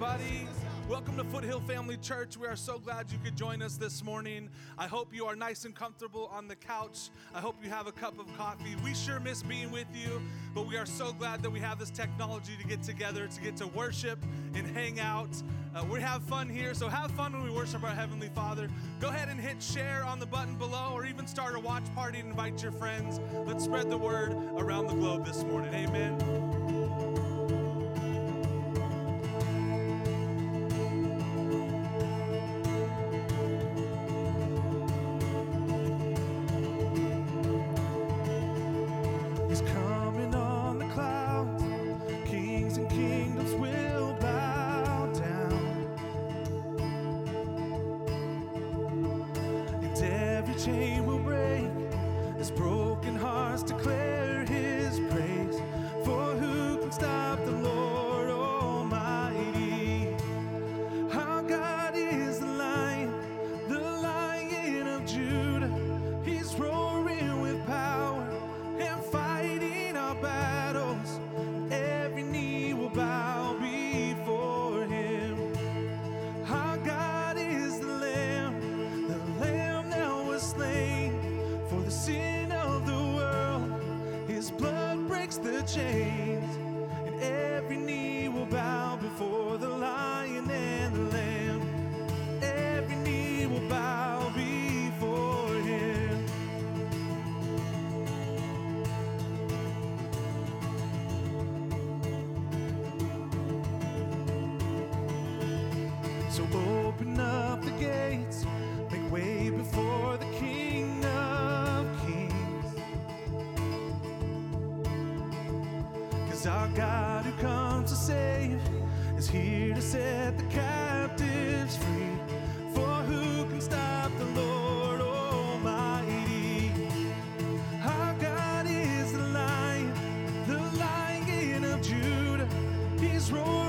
[0.00, 0.46] Everybody.
[0.88, 2.36] Welcome to Foothill Family Church.
[2.36, 4.48] We are so glad you could join us this morning.
[4.78, 7.10] I hope you are nice and comfortable on the couch.
[7.34, 8.76] I hope you have a cup of coffee.
[8.84, 10.22] We sure miss being with you,
[10.54, 13.56] but we are so glad that we have this technology to get together, to get
[13.56, 14.20] to worship
[14.54, 15.42] and hang out.
[15.74, 18.68] Uh, we have fun here, so have fun when we worship our Heavenly Father.
[19.00, 22.20] Go ahead and hit share on the button below, or even start a watch party
[22.20, 23.18] and invite your friends.
[23.46, 25.74] Let's spread the word around the globe this morning.
[25.74, 26.47] Amen.
[133.00, 133.67] He's roaring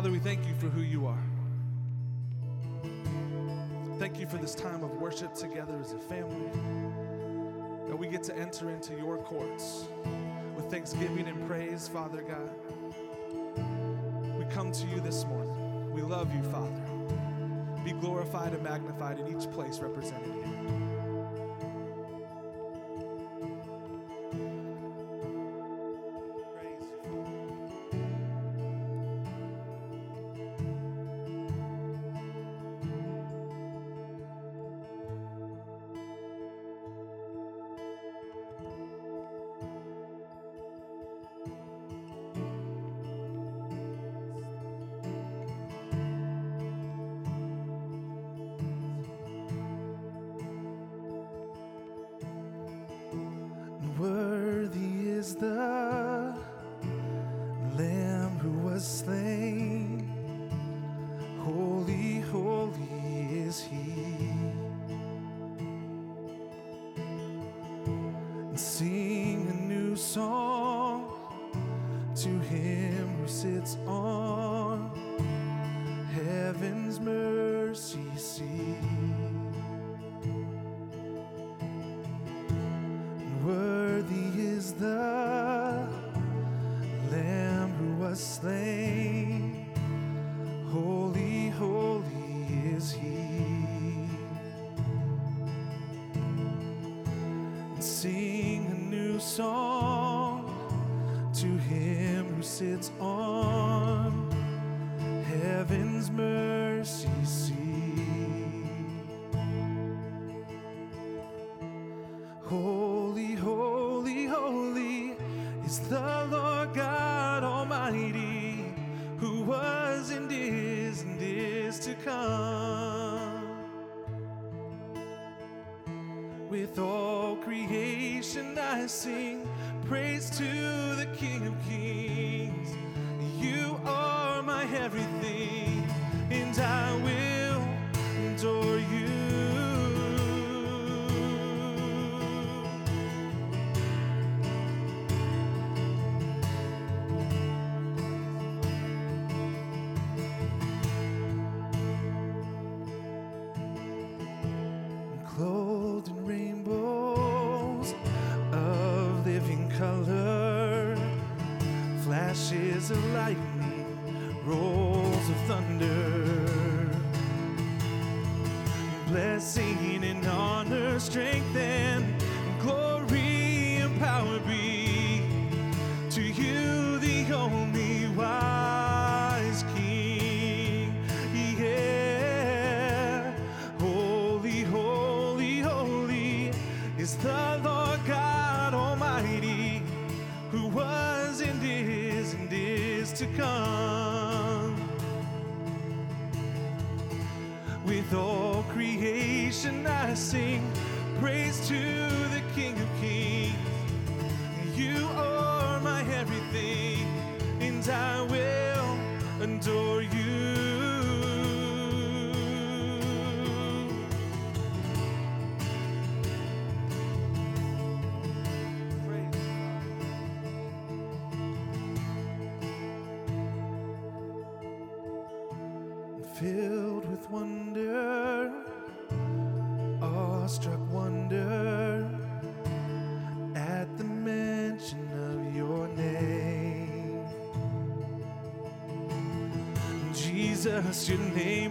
[0.00, 1.22] Father, we thank you for who you are.
[3.98, 6.48] Thank you for this time of worship together as a family.
[7.86, 9.88] That we get to enter into your courts
[10.56, 12.50] with thanksgiving and praise, Father God.
[14.38, 15.92] We come to you this morning.
[15.92, 16.80] We love you, Father.
[17.84, 20.89] be glorified and magnified in each place represented here.
[241.10, 241.69] Your name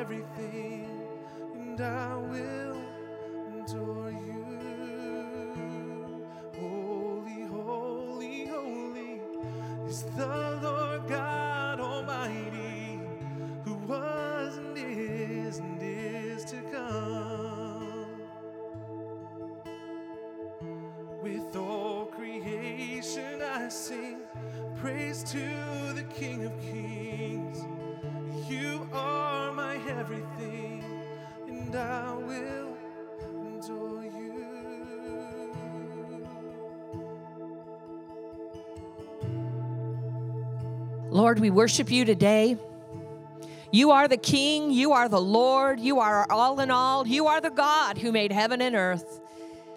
[0.00, 0.88] everything,
[1.54, 2.80] and I will
[3.58, 3.99] adore
[41.20, 42.56] Lord, we worship you today.
[43.70, 47.42] You are the King, you are the Lord, you are all in all, you are
[47.42, 49.20] the God who made heaven and earth.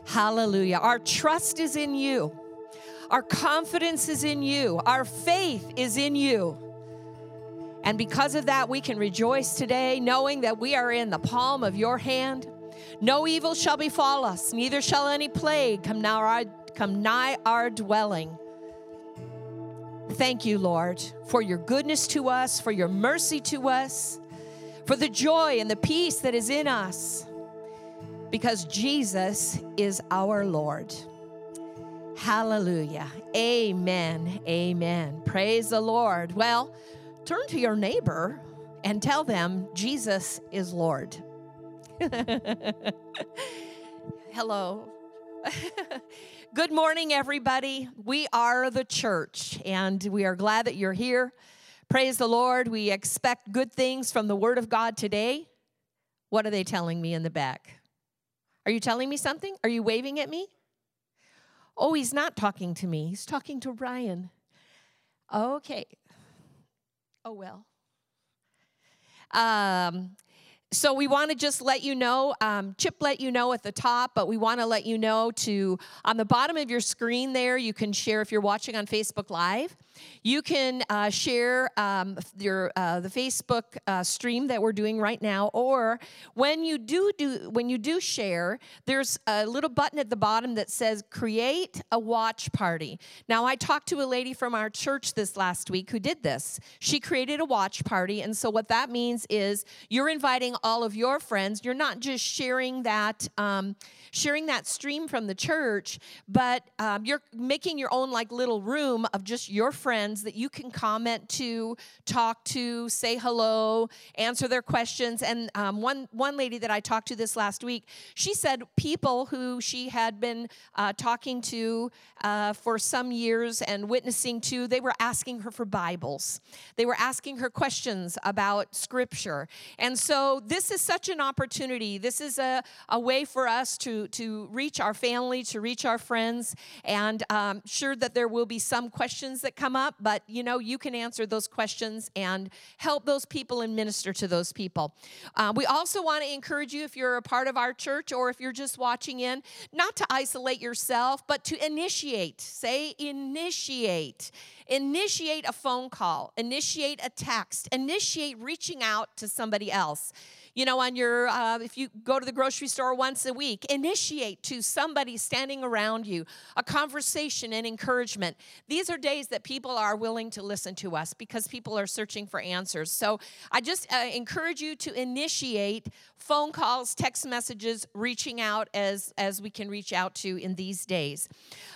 [0.06, 0.78] Hallelujah.
[0.78, 2.34] Our trust is in you,
[3.12, 6.58] our confidence is in you, our faith is in you.
[7.84, 11.62] And because of that, we can rejoice today, knowing that we are in the palm
[11.62, 12.48] of your hand.
[13.02, 17.70] No evil shall befall us, neither shall any plague come nigh our, come nigh our
[17.70, 18.30] dwelling.
[20.14, 24.20] Thank you, Lord, for your goodness to us, for your mercy to us,
[24.86, 27.26] for the joy and the peace that is in us,
[28.30, 30.94] because Jesus is our Lord.
[32.16, 33.12] Hallelujah.
[33.36, 34.40] Amen.
[34.48, 35.22] Amen.
[35.26, 36.34] Praise the Lord.
[36.34, 36.76] Well,
[37.26, 38.40] turn to your neighbor
[38.84, 41.18] and tell them Jesus is Lord.
[44.32, 44.88] Hello.
[46.56, 47.90] Good morning, everybody.
[48.06, 51.34] We are the church, and we are glad that you're here.
[51.90, 52.68] Praise the Lord.
[52.68, 55.48] We expect good things from the Word of God today.
[56.30, 57.80] What are they telling me in the back?
[58.68, 59.56] Are you telling me something?
[59.64, 60.46] Are you waving at me?
[61.76, 63.08] Oh, he's not talking to me.
[63.08, 64.30] He's talking to Ryan.
[65.34, 65.86] Okay.
[67.26, 67.66] Oh, well.
[69.32, 70.12] Um,
[70.74, 73.72] so we want to just let you know um, chip let you know at the
[73.72, 77.34] top but we want to let you know to on the bottom of your screen
[77.34, 79.76] there you can share if you're watching on facebook live
[80.24, 85.22] you can uh, share um, your uh, the facebook uh, stream that we're doing right
[85.22, 86.00] now or
[86.34, 90.56] when you do do when you do share there's a little button at the bottom
[90.56, 93.00] that says create a watch party.
[93.28, 96.60] Now i talked to a lady from our church this last week who did this.
[96.80, 100.96] She created a watch party and so what that means is you're inviting all of
[100.96, 101.62] your friends.
[101.64, 103.76] You're not just sharing that um,
[104.14, 109.06] sharing that stream from the church but um, you're making your own like little room
[109.14, 114.62] of just your friends that you can comment to, talk to, say hello, answer their
[114.62, 115.22] questions.
[115.22, 119.26] And um, one one lady that I talked to this last week, she said people
[119.28, 121.92] who she had been uh, talking to
[122.24, 126.42] uh, for some years and witnessing to, they were asking her for Bibles.
[126.76, 129.48] They were asking her questions about Scripture.
[129.78, 131.98] And so this is such an opportunity.
[131.98, 135.98] This is a, a way for us to to reach our family, to reach our
[135.98, 140.44] friends, and um, sure that there will be some questions that come up, but you
[140.44, 144.96] know, you can answer those questions and help those people and minister to those people.
[145.36, 148.30] Uh, we also want to encourage you, if you're a part of our church or
[148.30, 149.42] if you're just watching in,
[149.72, 152.42] not to isolate yourself, but to initiate.
[152.42, 154.32] Say, initiate.
[154.68, 160.14] Initiate a phone call, initiate a text, initiate reaching out to somebody else
[160.56, 163.66] you know, on your, uh, if you go to the grocery store once a week,
[163.66, 168.38] initiate to somebody standing around you a conversation and encouragement.
[168.68, 172.28] These are days that people are willing to listen to us because people are searching
[172.28, 172.92] for answers.
[172.92, 173.20] So
[173.52, 179.42] I just uh, encourage you to initiate phone calls, text messages, reaching out as, as
[179.42, 181.28] we can reach out to in these days.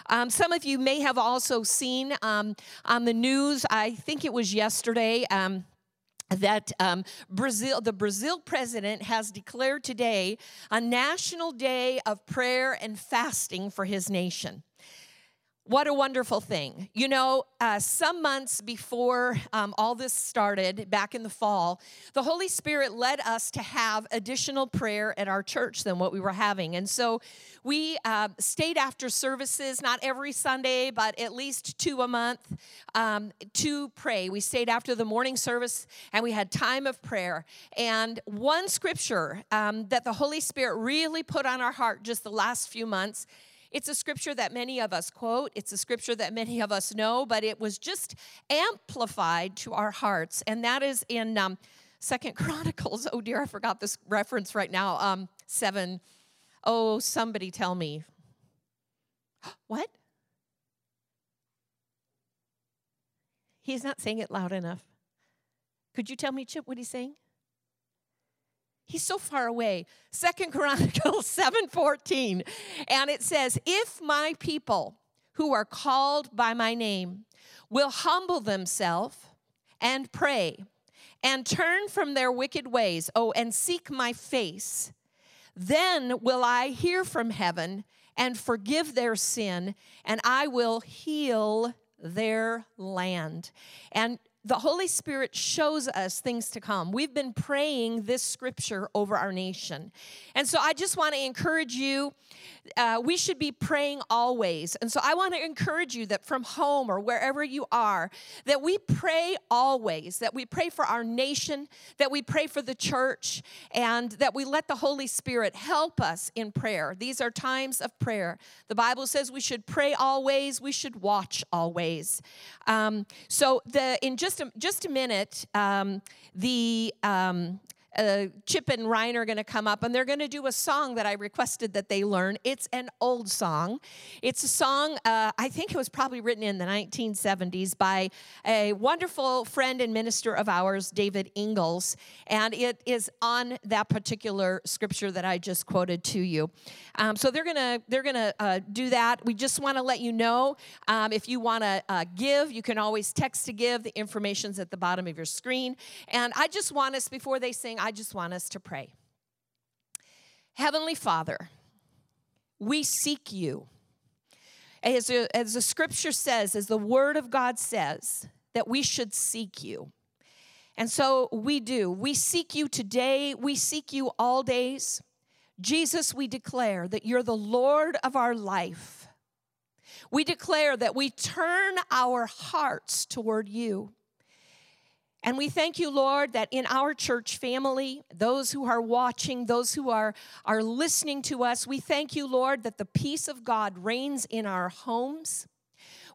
[0.09, 2.55] Um, some of you may have also seen um,
[2.85, 5.25] on the news, I think it was yesterday.
[5.31, 5.65] Um,
[6.29, 10.37] that um, Brazil, the Brazil president has declared today
[10.69, 14.63] a national day of prayer and fasting for his nation.
[15.67, 16.87] What a wonderful thing.
[16.93, 21.81] You know, uh, some months before um, all this started, back in the fall,
[22.13, 26.21] the Holy Spirit led us to have additional prayer at our church than what we
[26.21, 26.77] were having.
[26.77, 27.19] And so
[27.65, 32.39] we uh, stayed after services, not every Sunday, but at least two a month,
[32.95, 34.29] um, to pray.
[34.29, 37.43] We stayed after the morning service and we had time of prayer.
[37.75, 42.31] And one scripture um, that the Holy Spirit really put on our heart just the
[42.31, 43.27] last few months
[43.71, 46.93] it's a scripture that many of us quote, it's a scripture that many of us
[46.93, 48.15] know, but it was just
[48.49, 50.43] amplified to our hearts.
[50.47, 51.57] And that is in um,
[51.99, 53.07] Second Chronicles.
[53.11, 54.97] Oh dear, I forgot this reference right now.
[54.99, 55.99] Um, seven.
[56.63, 58.03] Oh, somebody tell me.
[59.67, 59.89] What?
[63.61, 64.81] He's not saying it loud enough.
[65.93, 67.15] Could you tell me, Chip, what he's saying?
[68.87, 69.85] He's so far away.
[70.11, 72.41] Second Chronicles 7:14.
[72.87, 74.95] And it says, "If my people
[75.33, 77.25] who are called by my name
[77.69, 79.17] will humble themselves
[79.79, 80.57] and pray
[81.21, 84.93] and turn from their wicked ways, oh, and seek my face,
[85.55, 87.83] then will I hear from heaven
[88.15, 93.51] and forgive their sin, and I will heal their land.
[93.91, 96.91] And the Holy Spirit shows us things to come.
[96.93, 99.91] We've been praying this scripture over our nation.
[100.35, 102.13] And so I just want to encourage you.
[102.77, 104.75] Uh, we should be praying always.
[104.77, 108.09] And so I want to encourage you that from home or wherever you are,
[108.45, 112.75] that we pray always, that we pray for our nation, that we pray for the
[112.75, 116.95] church, and that we let the Holy Spirit help us in prayer.
[116.97, 118.37] These are times of prayer.
[118.69, 122.21] The Bible says we should pray always, we should watch always.
[122.65, 126.01] Um, so the in just a, just a minute, um,
[126.35, 127.59] the um,
[127.97, 130.51] uh, Chip and Ryan are going to come up and they're going to do a
[130.51, 132.37] song that I requested that they learn.
[132.43, 133.79] It's an old song.
[134.21, 138.09] It's a song, uh, I think it was probably written in the 1970s by
[138.45, 141.95] a wonderful friend and minister of ours, David Ingles,
[142.27, 146.49] and it is on that particular scripture that I just quoted to you.
[146.95, 149.23] Um, so they're going to they're to uh, do that.
[149.25, 152.61] We just want to let you know um, if you want to uh, give, you
[152.61, 153.83] can always text to give.
[153.83, 155.75] The information's at the bottom of your screen.
[156.09, 157.79] And I just want us before they sing.
[157.87, 158.95] I just want us to pray.
[160.55, 161.49] Heavenly Father,
[162.59, 163.67] we seek you.
[164.83, 169.63] As, as the scripture says, as the word of God says, that we should seek
[169.63, 169.93] you.
[170.77, 171.89] And so we do.
[171.89, 173.33] We seek you today.
[173.33, 175.01] We seek you all days.
[175.61, 179.07] Jesus, we declare that you're the Lord of our life.
[180.11, 183.93] We declare that we turn our hearts toward you.
[185.23, 189.73] And we thank you, Lord, that in our church family, those who are watching, those
[189.73, 190.13] who are,
[190.45, 194.45] are listening to us, we thank you, Lord, that the peace of God reigns in
[194.45, 195.47] our homes.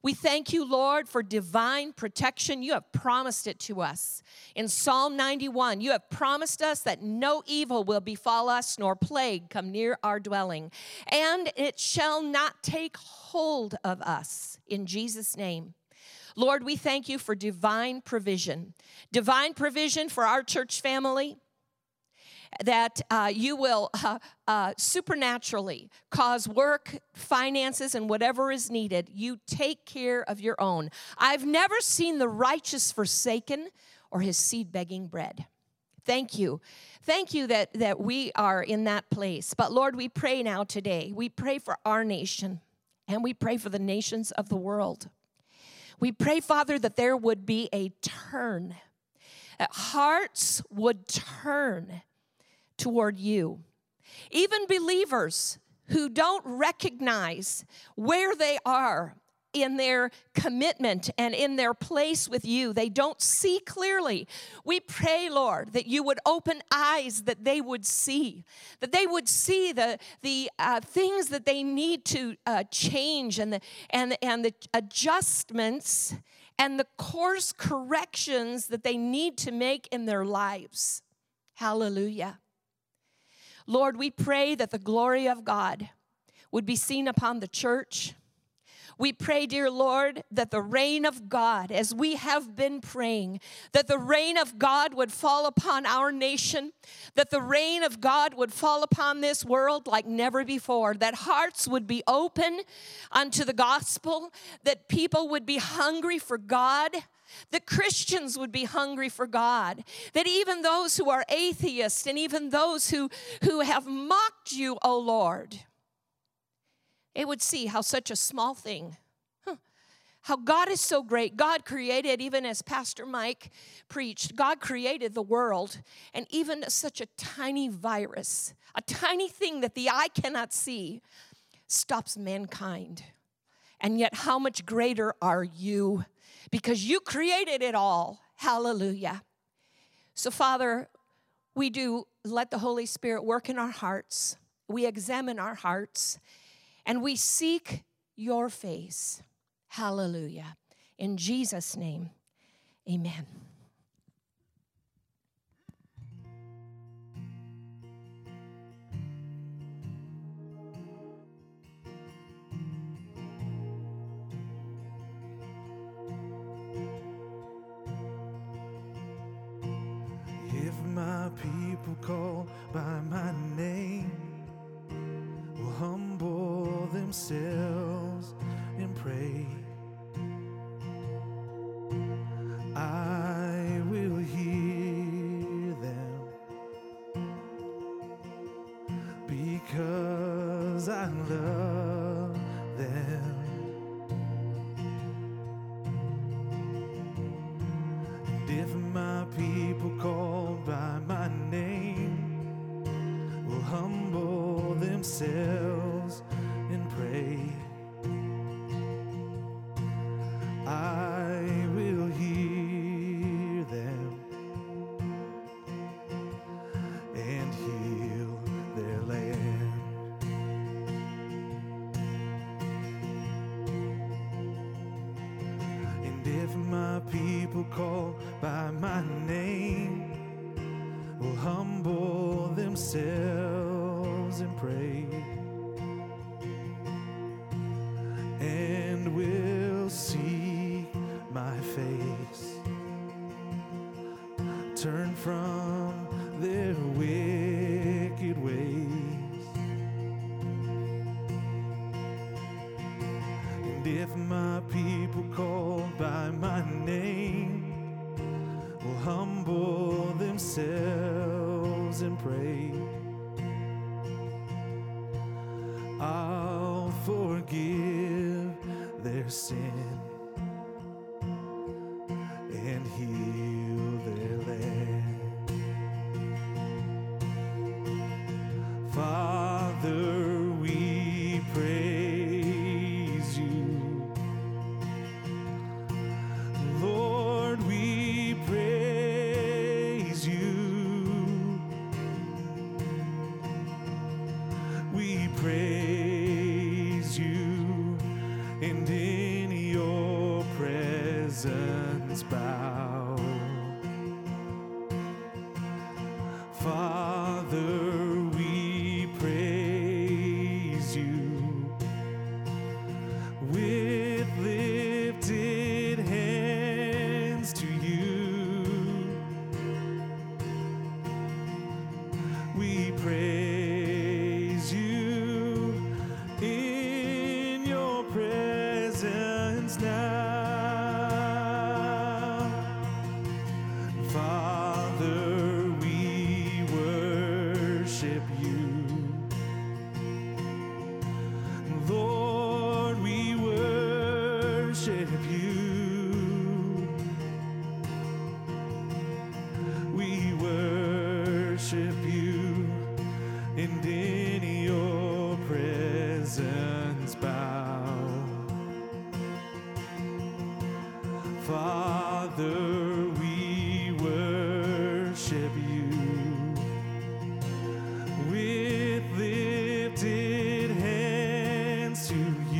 [0.03, 2.62] We thank you, Lord, for divine protection.
[2.62, 4.23] You have promised it to us.
[4.57, 9.49] In Psalm 91, you have promised us that no evil will befall us, nor plague
[9.49, 10.73] come near our dwelling,
[11.07, 14.59] and it shall not take hold of us.
[14.67, 15.75] In Jesus' name.
[16.37, 18.75] Lord, we thank you for divine provision,
[19.12, 21.37] divine provision for our church family.
[22.62, 29.09] That uh, you will uh, uh, supernaturally cause work, finances, and whatever is needed.
[29.11, 30.90] You take care of your own.
[31.16, 33.68] I've never seen the righteous forsaken
[34.11, 35.47] or his seed begging bread.
[36.05, 36.61] Thank you.
[37.05, 39.55] Thank you that, that we are in that place.
[39.55, 41.12] But Lord, we pray now today.
[41.14, 42.61] We pray for our nation
[43.09, 45.09] and we pray for the nations of the world.
[46.03, 48.75] We pray, Father, that there would be a turn,
[49.61, 52.03] that hearts would turn
[52.77, 53.61] toward you.
[54.33, 55.61] Even believers
[55.91, 59.15] who don't recognize where they are
[59.53, 62.73] in their commitment and in their place with you.
[62.73, 64.27] They don't see clearly.
[64.65, 68.45] We pray, Lord, that you would open eyes that they would see,
[68.81, 73.53] that they would see the, the uh, things that they need to uh, change and
[73.53, 73.61] the,
[73.91, 76.15] and, and the adjustments
[76.59, 81.03] and the course corrections that they need to make in their lives.
[81.55, 82.38] Hallelujah.
[83.67, 85.91] Lord, we pray that the glory of God
[86.51, 88.15] would be seen upon the church
[89.03, 93.41] we pray, dear Lord, that the rain of God, as we have been praying,
[93.73, 96.73] that the rain of God would fall upon our nation,
[97.17, 101.67] that the rain of God would fall upon this world like never before, that hearts
[101.67, 102.61] would be open
[103.11, 106.93] unto the gospel, that people would be hungry for God
[107.51, 112.51] that Christians would be hungry for God, that even those who are atheists and even
[112.51, 113.09] those who,
[113.43, 115.59] who have mocked you, O Lord,
[117.14, 118.96] it would see how such a small thing,
[120.22, 121.37] how God is so great.
[121.37, 123.51] God created, even as Pastor Mike
[123.88, 125.79] preached, God created the world,
[126.14, 131.03] and even such a tiny virus, a tiny thing that the eye cannot see,
[131.66, 133.03] stops mankind.
[133.81, 136.05] And yet, how much greater are you?
[136.53, 138.20] Because you created it all.
[138.37, 139.22] Hallelujah.
[140.14, 140.88] So, Father,
[141.57, 144.37] we do let the Holy Spirit work in our hearts.
[144.68, 146.20] We examine our hearts
[146.85, 147.85] and we seek
[148.16, 149.23] your face.
[149.68, 150.57] Hallelujah.
[150.99, 152.11] In Jesus' name,
[152.88, 153.27] amen.
[170.55, 174.32] If my people call by my name,
[176.93, 178.35] themselves
[178.79, 179.47] and pray,
[182.77, 183.32] I
[245.23, 245.52] from
[372.12, 372.52] to you.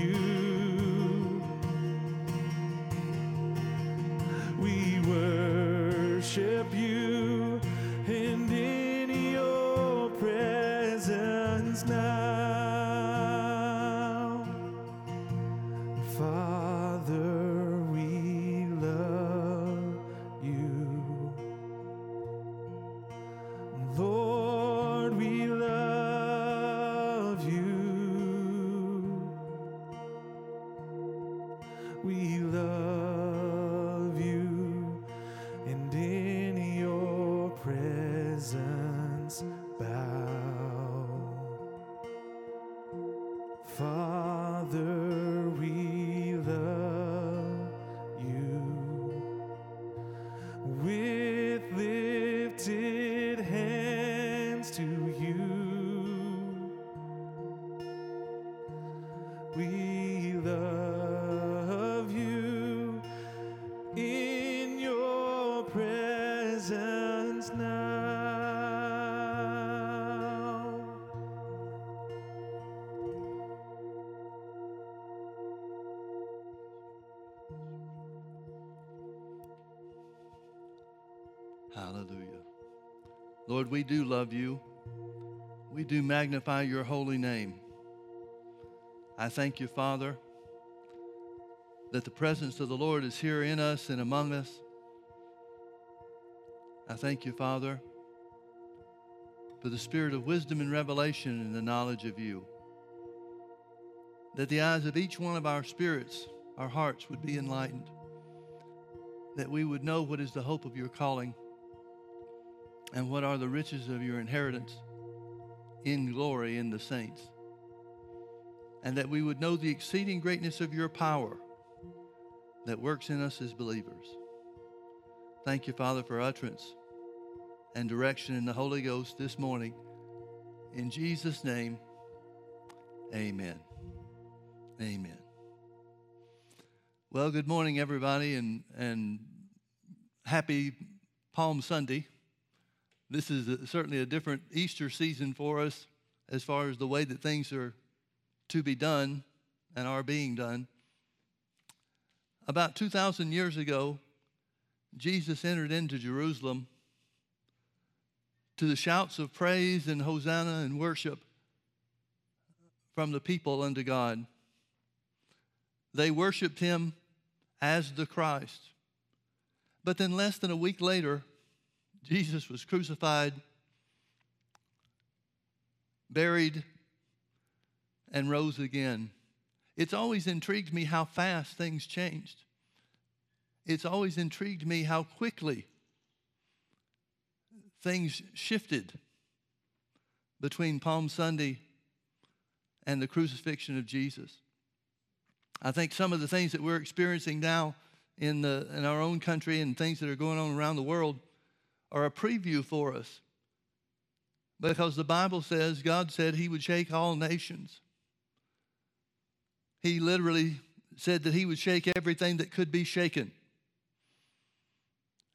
[83.63, 84.61] Lord, we do love you.
[85.71, 87.61] We do magnify your holy name.
[89.17, 90.19] I thank you, Father,
[91.93, 94.51] that the presence of the Lord is here in us and among us.
[96.89, 97.81] I thank you, Father,
[99.61, 102.45] for the spirit of wisdom and revelation and the knowledge of you.
[104.35, 106.27] That the eyes of each one of our spirits,
[106.59, 107.89] our hearts, would be enlightened.
[109.37, 111.33] That we would know what is the hope of your calling
[112.93, 114.77] and what are the riches of your inheritance
[115.85, 117.23] in glory in the saints.
[118.85, 121.37] And that we would know the exceeding greatness of your power
[122.67, 124.07] that works in us as believers.
[125.45, 126.75] Thank you, Father, for utterance
[127.75, 129.75] and direction in the Holy Ghost this morning.
[130.75, 131.79] In Jesus' name,
[133.15, 133.59] amen.
[134.81, 135.19] Amen.
[137.11, 139.21] Well, good morning, everybody, and, and
[140.25, 140.73] happy
[141.35, 142.07] Palm Sunday.
[143.13, 145.87] This is a, certainly a different Easter season for us
[146.31, 147.75] as far as the way that things are
[148.49, 149.23] to be done
[149.77, 150.67] and are being done.
[152.49, 153.99] About 2,000 years ago,
[154.97, 156.67] Jesus entered into Jerusalem
[158.57, 161.19] to the shouts of praise and hosanna and worship
[162.95, 164.25] from the people unto God.
[165.93, 166.95] They worshiped him
[167.61, 168.71] as the Christ.
[169.85, 171.25] But then, less than a week later,
[172.05, 173.33] Jesus was crucified,
[176.11, 176.65] buried,
[178.13, 179.11] and rose again.
[179.77, 182.43] It's always intrigued me how fast things changed.
[183.65, 185.67] It's always intrigued me how quickly
[187.83, 188.93] things shifted
[190.41, 191.59] between Palm Sunday
[192.85, 194.39] and the crucifixion of Jesus.
[195.63, 197.77] I think some of the things that we're experiencing now
[198.19, 201.21] in, the, in our own country and things that are going on around the world
[201.93, 203.21] are a preview for us.
[204.59, 207.81] Because the Bible says God said He would shake all nations.
[209.81, 210.57] He literally
[210.97, 213.31] said that He would shake everything that could be shaken.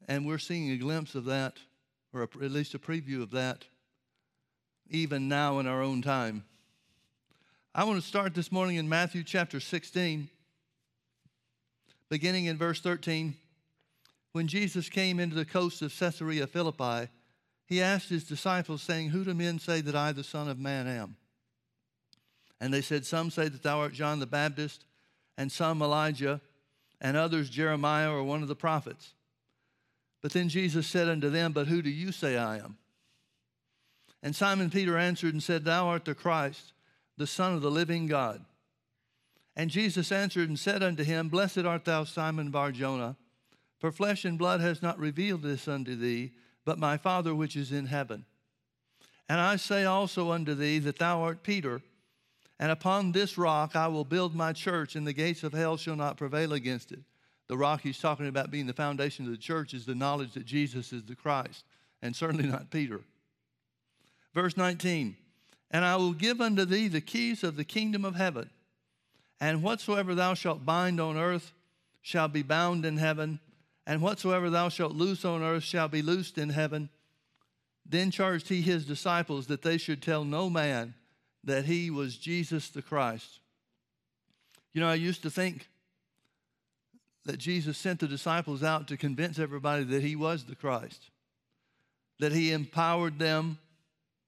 [0.08, 1.58] And we're seeing a glimpse of that,
[2.14, 3.66] or a, at least a preview of that,
[4.90, 6.46] even now in our own time.
[7.76, 10.30] I want to start this morning in Matthew chapter 16,
[12.10, 13.36] beginning in verse 13.
[14.38, 17.10] When Jesus came into the coast of Caesarea Philippi,
[17.66, 20.86] he asked his disciples, saying, Who do men say that I, the Son of Man,
[20.88, 21.16] am?
[22.62, 24.86] And they said, Some say that thou art John the Baptist,
[25.40, 26.40] and some Elijah,
[27.02, 29.16] and others Jeremiah or one of the prophets.
[30.22, 32.78] But then Jesus said unto them, But who do you say I am?
[34.22, 36.74] And Simon Peter answered and said, Thou art the Christ,
[37.18, 38.46] the Son of the living God.
[39.56, 43.16] And Jesus answered and said unto him, Blessed art thou, Simon Barjona,
[43.80, 46.32] for flesh and blood has not revealed this unto thee,
[46.66, 48.26] but my Father which is in heaven.
[49.30, 51.82] And I say also unto thee that thou art Peter,
[52.60, 55.96] and upon this rock I will build my church, and the gates of hell shall
[55.96, 57.00] not prevail against it.
[57.48, 60.46] The rock he's talking about being the foundation of the church is the knowledge that
[60.46, 61.64] Jesus is the Christ,
[62.02, 63.02] and certainly not Peter.
[64.34, 65.16] Verse 19,
[65.72, 68.50] and I will give unto thee the keys of the kingdom of heaven,
[69.40, 71.54] and whatsoever thou shalt bind on earth
[72.02, 73.40] shall be bound in heaven,
[73.88, 76.90] and whatsoever thou shalt loose on earth shall be loosed in heaven.
[77.86, 80.94] Then charged he his disciples that they should tell no man
[81.46, 83.40] that he was Jesus the Christ.
[84.74, 85.70] You know, I used to think
[87.26, 91.10] that Jesus sent the disciples out to convince everybody that he was the Christ,
[92.20, 93.58] that he empowered them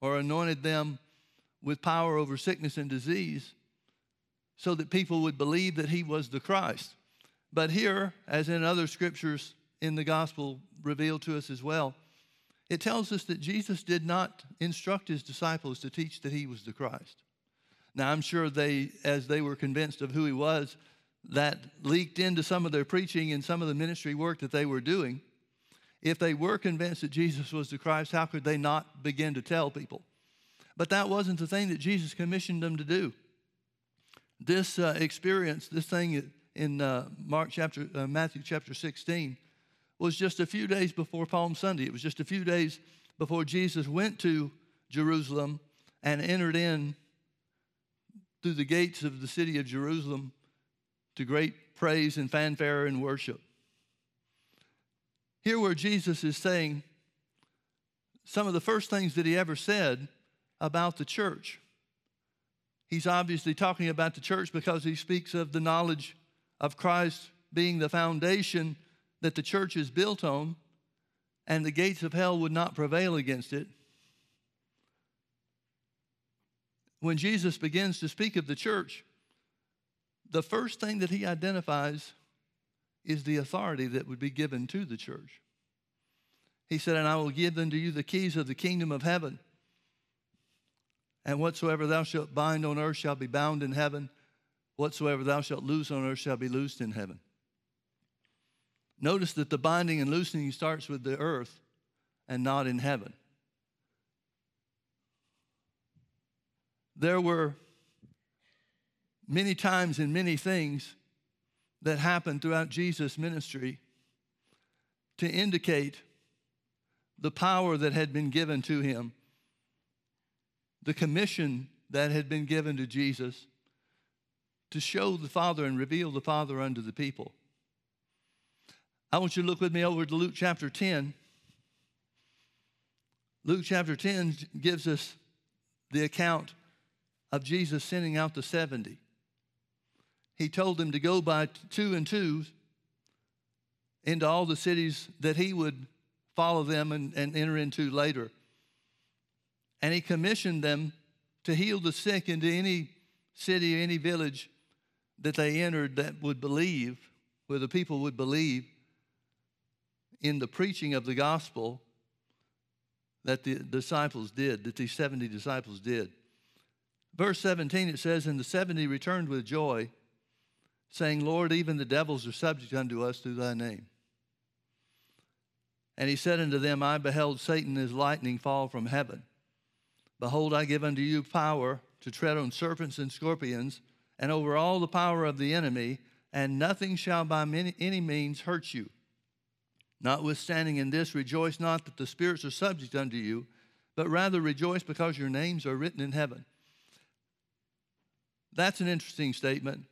[0.00, 0.98] or anointed them
[1.62, 3.52] with power over sickness and disease
[4.56, 6.94] so that people would believe that he was the Christ.
[7.52, 11.94] But here, as in other scriptures in the gospel revealed to us as well,
[12.68, 16.62] it tells us that Jesus did not instruct his disciples to teach that he was
[16.62, 17.22] the Christ.
[17.94, 20.76] Now, I'm sure they, as they were convinced of who he was,
[21.28, 24.64] that leaked into some of their preaching and some of the ministry work that they
[24.64, 25.20] were doing.
[26.00, 29.42] If they were convinced that Jesus was the Christ, how could they not begin to
[29.42, 30.02] tell people?
[30.76, 33.12] But that wasn't the thing that Jesus commissioned them to do.
[34.38, 39.36] This uh, experience, this thing in uh, Mark chapter, uh, Matthew chapter 16,
[39.98, 41.84] was just a few days before Palm Sunday.
[41.84, 42.78] It was just a few days
[43.18, 44.50] before Jesus went to
[44.88, 45.60] Jerusalem
[46.02, 46.94] and entered in
[48.42, 50.32] through the gates of the city of Jerusalem
[51.16, 53.40] to great praise and fanfare and worship.
[55.42, 56.82] Here, where Jesus is saying
[58.24, 60.08] some of the first things that he ever said
[60.60, 61.60] about the church.
[62.86, 66.16] He's obviously talking about the church because he speaks of the knowledge
[66.60, 68.76] of Christ being the foundation
[69.22, 70.56] that the church is built on,
[71.46, 73.66] and the gates of hell would not prevail against it.
[77.00, 79.04] When Jesus begins to speak of the church,
[80.30, 82.12] the first thing that he identifies
[83.04, 85.40] is the authority that would be given to the church.
[86.68, 89.40] He said, And I will give unto you the keys of the kingdom of heaven.
[91.24, 94.10] And whatsoever thou shalt bind on earth shall be bound in heaven.
[94.80, 97.18] Whatsoever thou shalt loose on earth shall be loosed in heaven.
[98.98, 101.60] Notice that the binding and loosening starts with the earth
[102.26, 103.12] and not in heaven.
[106.96, 107.56] There were
[109.28, 110.94] many times and many things
[111.82, 113.80] that happened throughout Jesus' ministry
[115.18, 116.00] to indicate
[117.18, 119.12] the power that had been given to him,
[120.82, 123.46] the commission that had been given to Jesus
[124.70, 127.32] to show the Father and reveal the Father unto the people.
[129.12, 131.12] I want you to look with me over to Luke chapter 10.
[133.44, 135.14] Luke chapter 10 gives us
[135.90, 136.54] the account
[137.32, 138.98] of Jesus sending out the 70.
[140.36, 142.50] He told them to go by two and twos
[144.04, 145.86] into all the cities that he would
[146.36, 148.30] follow them and, and enter into later.
[149.82, 150.92] And he commissioned them
[151.44, 152.90] to heal the sick into any
[153.34, 154.48] city, any village
[155.20, 156.98] that they entered that would believe,
[157.46, 158.66] where the people would believe
[160.22, 161.80] in the preaching of the gospel
[163.24, 166.12] that the disciples did, that these 70 disciples did.
[167.14, 169.90] Verse 17, it says, And the 70 returned with joy,
[170.90, 173.86] saying, Lord, even the devils are subject unto us through thy name.
[175.98, 179.22] And he said unto them, I beheld Satan as lightning fall from heaven.
[180.18, 183.80] Behold, I give unto you power to tread on serpents and scorpions,
[184.20, 185.98] and over all the power of the enemy,
[186.32, 188.88] and nothing shall by any means hurt you.
[190.00, 193.46] Notwithstanding in this, rejoice not that the spirits are subject unto you,
[193.96, 196.44] but rather rejoice because your names are written in heaven.
[198.52, 199.84] That's an interesting statement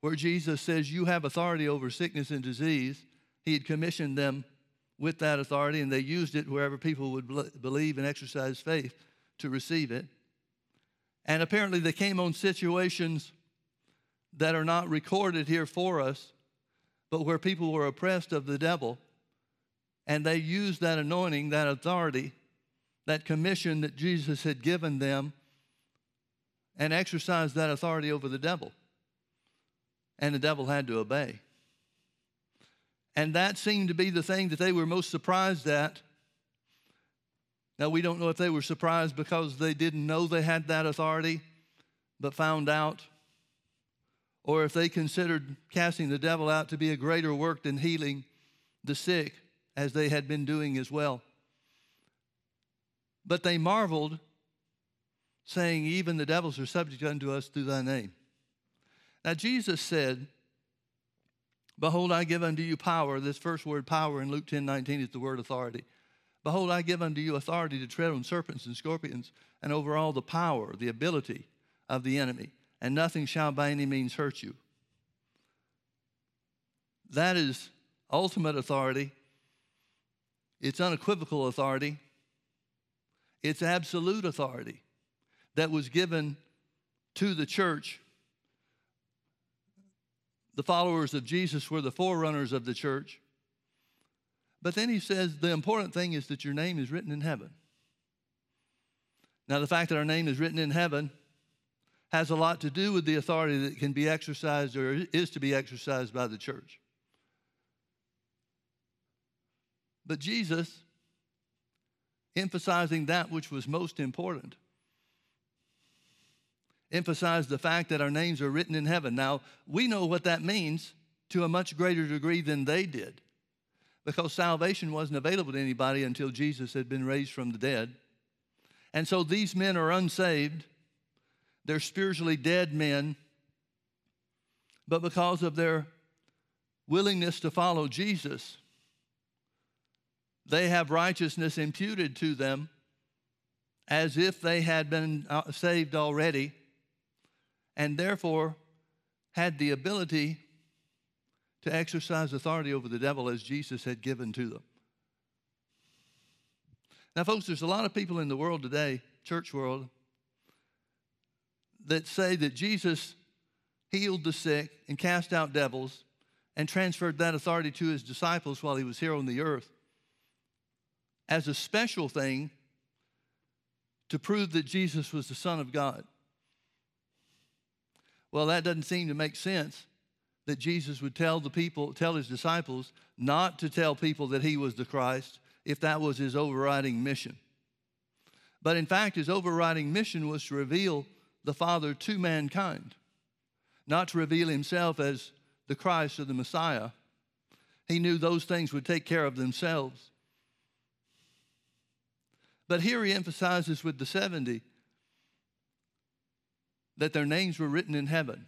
[0.00, 3.04] where Jesus says, You have authority over sickness and disease.
[3.42, 4.44] He had commissioned them
[4.98, 8.94] with that authority, and they used it wherever people would believe and exercise faith
[9.38, 10.06] to receive it.
[11.26, 13.32] And apparently, they came on situations
[14.36, 16.32] that are not recorded here for us,
[17.10, 18.98] but where people were oppressed of the devil,
[20.06, 22.32] and they used that anointing, that authority,
[23.06, 25.32] that commission that Jesus had given them,
[26.78, 28.70] and exercised that authority over the devil.
[30.18, 31.40] And the devil had to obey.
[33.16, 36.00] And that seemed to be the thing that they were most surprised at.
[37.78, 40.86] Now, we don't know if they were surprised because they didn't know they had that
[40.86, 41.40] authority,
[42.18, 43.02] but found out,
[44.44, 48.24] or if they considered casting the devil out to be a greater work than healing
[48.84, 49.34] the sick,
[49.76, 51.20] as they had been doing as well.
[53.26, 54.18] But they marveled,
[55.44, 58.12] saying, Even the devils are subject unto us through thy name.
[59.24, 60.28] Now, Jesus said,
[61.78, 63.20] Behold, I give unto you power.
[63.20, 65.84] This first word, power, in Luke 10 19 is the word authority.
[66.46, 69.32] Behold, I give unto you authority to tread on serpents and scorpions
[69.64, 71.48] and over all the power, the ability
[71.88, 74.54] of the enemy, and nothing shall by any means hurt you.
[77.10, 77.70] That is
[78.12, 79.10] ultimate authority.
[80.60, 81.98] It's unequivocal authority.
[83.42, 84.82] It's absolute authority
[85.56, 86.36] that was given
[87.16, 87.98] to the church
[90.54, 93.20] the followers of Jesus were the forerunners of the church.
[94.62, 97.50] But then he says the important thing is that your name is written in heaven.
[99.48, 101.10] Now, the fact that our name is written in heaven
[102.10, 105.40] has a lot to do with the authority that can be exercised or is to
[105.40, 106.80] be exercised by the church.
[110.04, 110.78] But Jesus,
[112.34, 114.56] emphasizing that which was most important,
[116.92, 119.14] emphasized the fact that our names are written in heaven.
[119.14, 120.94] Now, we know what that means
[121.30, 123.20] to a much greater degree than they did
[124.06, 127.92] because salvation wasn't available to anybody until Jesus had been raised from the dead.
[128.94, 130.64] And so these men are unsaved,
[131.64, 133.16] they're spiritually dead men,
[134.86, 135.88] but because of their
[136.86, 138.58] willingness to follow Jesus,
[140.46, 142.68] they have righteousness imputed to them
[143.88, 146.52] as if they had been uh, saved already
[147.76, 148.54] and therefore
[149.32, 150.38] had the ability
[151.66, 154.62] to exercise authority over the devil as Jesus had given to them.
[157.16, 159.88] Now, folks, there's a lot of people in the world today, church world,
[161.86, 163.16] that say that Jesus
[163.90, 166.04] healed the sick and cast out devils
[166.56, 169.68] and transferred that authority to his disciples while he was here on the earth
[171.28, 172.50] as a special thing
[174.08, 176.04] to prove that Jesus was the Son of God.
[178.30, 179.84] Well, that doesn't seem to make sense
[180.46, 184.56] that Jesus would tell the people, tell his disciples not to tell people that he
[184.56, 187.36] was the Christ if that was his overriding mission.
[188.62, 191.04] But in fact, his overriding mission was to reveal
[191.44, 192.94] the Father to mankind,
[193.86, 195.32] not to reveal himself as
[195.66, 196.90] the Christ or the Messiah.
[197.86, 200.10] He knew those things would take care of themselves.
[202.68, 204.62] But here he emphasizes with the 70
[206.96, 208.46] that their names were written in heaven.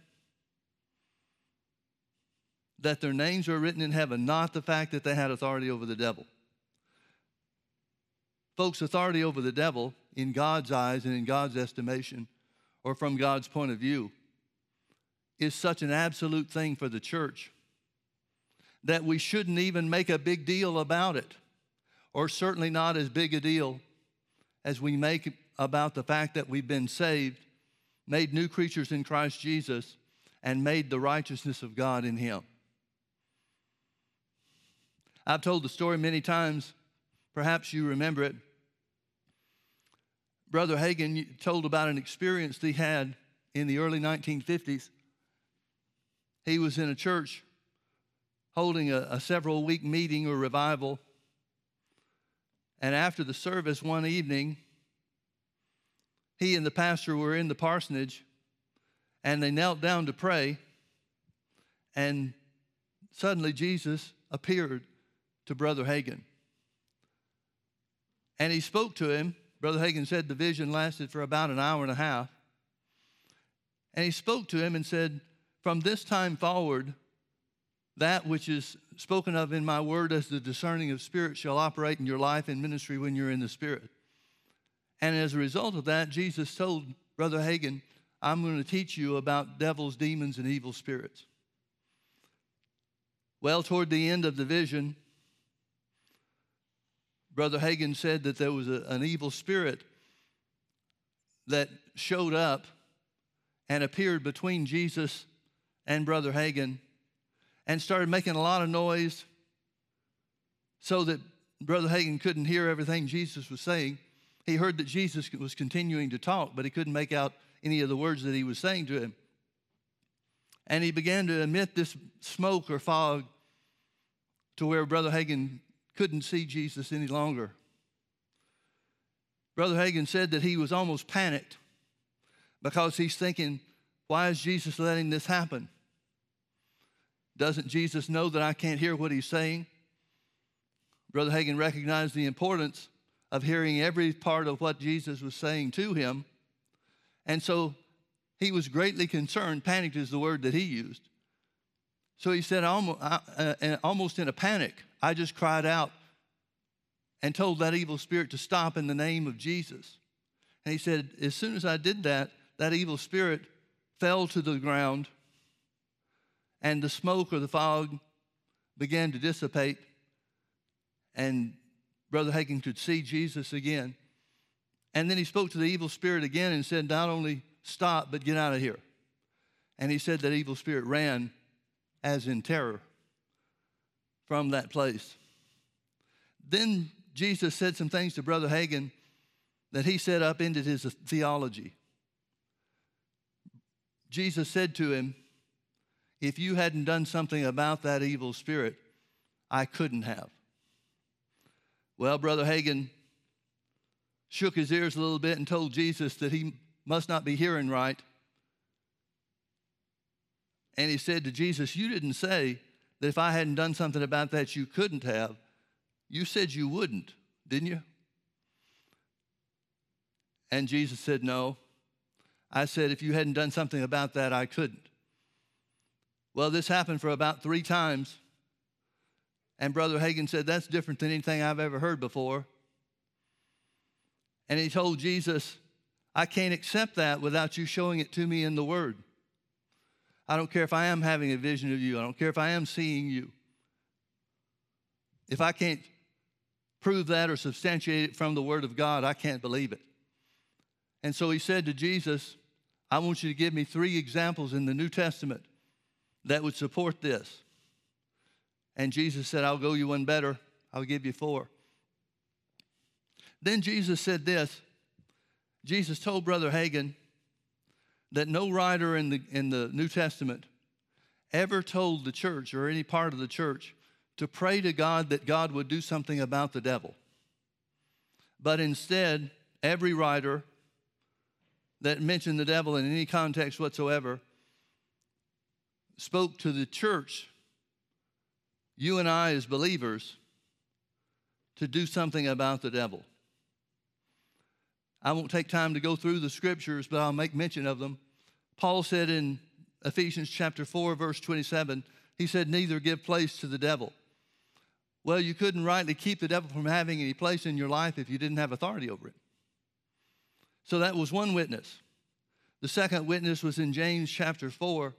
[2.81, 5.85] That their names were written in heaven, not the fact that they had authority over
[5.85, 6.25] the devil.
[8.55, 12.27] Folks, authority over the devil, in God's eyes and in God's estimation,
[12.83, 14.11] or from God's point of view,
[15.39, 17.51] is such an absolute thing for the church
[18.83, 21.33] that we shouldn't even make a big deal about it,
[22.13, 23.79] or certainly not as big a deal
[24.63, 27.37] as we make about the fact that we've been saved,
[28.07, 29.95] made new creatures in Christ Jesus,
[30.41, 32.43] and made the righteousness of God in Him.
[35.29, 36.73] I've told the story many times.
[37.35, 38.35] Perhaps you remember it.
[40.49, 43.15] Brother Hagin told about an experience he had
[43.53, 44.89] in the early 1950s.
[46.45, 47.43] He was in a church
[48.55, 50.97] holding a, a several week meeting or revival
[52.81, 54.57] and after the service one evening,
[56.37, 58.25] he and the pastor were in the parsonage
[59.23, 60.57] and they knelt down to pray.
[61.95, 62.33] And
[63.11, 64.85] suddenly Jesus appeared
[65.49, 66.21] to Brother Hagin.
[68.37, 69.35] And he spoke to him.
[69.59, 72.29] Brother Hagin said the vision lasted for about an hour and a half.
[73.95, 75.21] And he spoke to him and said,
[75.63, 76.93] From this time forward,
[77.97, 81.99] that which is spoken of in my word as the discerning of spirit shall operate
[81.99, 83.89] in your life and ministry when you're in the spirit.
[85.01, 86.83] And as a result of that, Jesus told
[87.17, 87.81] Brother Hagin,
[88.21, 91.25] I'm going to teach you about devils, demons, and evil spirits.
[93.41, 94.95] Well, toward the end of the vision,
[97.33, 99.83] Brother Hagin said that there was a, an evil spirit
[101.47, 102.65] that showed up
[103.67, 105.25] and appeared between Jesus
[105.85, 106.77] and Brother Hagin
[107.67, 109.25] and started making a lot of noise
[110.79, 111.19] so that
[111.61, 113.97] Brother Hagin couldn't hear everything Jesus was saying.
[114.45, 117.89] He heard that Jesus was continuing to talk, but he couldn't make out any of
[117.89, 119.13] the words that he was saying to him.
[120.67, 123.25] And he began to emit this smoke or fog
[124.57, 125.59] to where Brother Hagin
[125.99, 127.51] couldn't see Jesus any longer.
[129.57, 131.57] Brother Hagin said that he was almost panicked
[132.61, 133.59] because he's thinking,
[134.07, 135.67] why is Jesus letting this happen?
[137.35, 139.65] Doesn't Jesus know that I can't hear what he's saying?
[141.11, 142.87] Brother Hagin recognized the importance
[143.29, 146.23] of hearing every part of what Jesus was saying to him.
[147.25, 147.75] And so
[148.37, 149.65] he was greatly concerned.
[149.65, 151.01] Panicked is the word that he used.
[152.15, 155.91] So he said, almost, uh, almost in a panic, I just cried out
[157.21, 159.97] and told that evil spirit to stop in the name of Jesus.
[160.65, 163.41] And he said, as soon as I did that, that evil spirit
[163.99, 165.07] fell to the ground
[166.61, 167.97] and the smoke or the fog
[168.77, 169.77] began to dissipate,
[171.15, 171.53] and
[172.11, 173.95] Brother Hagin could see Jesus again.
[174.93, 178.23] And then he spoke to the evil spirit again and said, Not only stop, but
[178.23, 178.79] get out of here.
[179.77, 181.31] And he said that evil spirit ran
[182.03, 182.81] as in terror
[184.29, 185.17] from that place.
[186.47, 188.91] Then Jesus said some things to Brother Hagin
[189.73, 191.73] that he set up into his theology.
[194.09, 195.15] Jesus said to him,
[196.21, 198.75] if you hadn't done something about that evil spirit,
[199.49, 200.29] I couldn't have.
[201.97, 202.89] Well, Brother Hagin
[204.27, 206.53] shook his ears a little bit and told Jesus that he
[206.85, 207.99] must not be hearing right.
[210.77, 212.59] And he said to Jesus, You didn't say
[212.99, 215.35] that if I hadn't done something about that, you couldn't have.
[216.09, 217.13] You said you wouldn't,
[217.47, 217.81] didn't you?
[220.51, 221.57] And Jesus said, No.
[222.51, 224.89] I said, If you hadn't done something about that, I couldn't.
[226.33, 228.17] Well, this happened for about three times.
[229.59, 232.45] And Brother Hagin said, That's different than anything I've ever heard before.
[234.47, 235.57] And he told Jesus,
[236.15, 238.97] I can't accept that without you showing it to me in the Word.
[240.29, 242.37] I don't care if I am having a vision of you, I don't care if
[242.37, 243.31] I am seeing you.
[245.27, 245.81] If I can't
[246.81, 249.81] prove that or substantiate it from the Word of God, I can't believe it.
[251.01, 252.35] And so he said to Jesus,
[252.91, 255.43] I want you to give me three examples in the New Testament
[256.25, 257.41] that would support this.
[258.75, 260.37] And Jesus said, I'll go you one better.
[260.71, 261.49] I'll give you four.
[263.41, 264.61] Then Jesus said this
[265.65, 266.93] Jesus told Brother Hagin
[268.11, 270.45] that no writer in the, in the New Testament
[271.31, 273.75] ever told the church or any part of the church
[274.17, 276.95] to pray to God that God would do something about the devil.
[278.41, 279.31] But instead,
[279.61, 280.43] every writer
[281.81, 284.19] that mentioned the devil in any context whatsoever
[285.97, 287.29] spoke to the church,
[288.75, 290.15] you and I as believers,
[291.57, 293.03] to do something about the devil.
[295.01, 297.97] I won't take time to go through the scriptures, but I'll make mention of them.
[298.57, 299.39] Paul said in
[299.85, 301.83] Ephesians chapter 4, verse 27,
[302.17, 303.93] he said, Neither give place to the devil.
[305.05, 308.09] Well, you couldn't rightly keep the devil from having any place in your life if
[308.09, 309.15] you didn't have authority over it.
[310.65, 311.79] So that was one witness.
[312.61, 314.93] The second witness was in James chapter 4,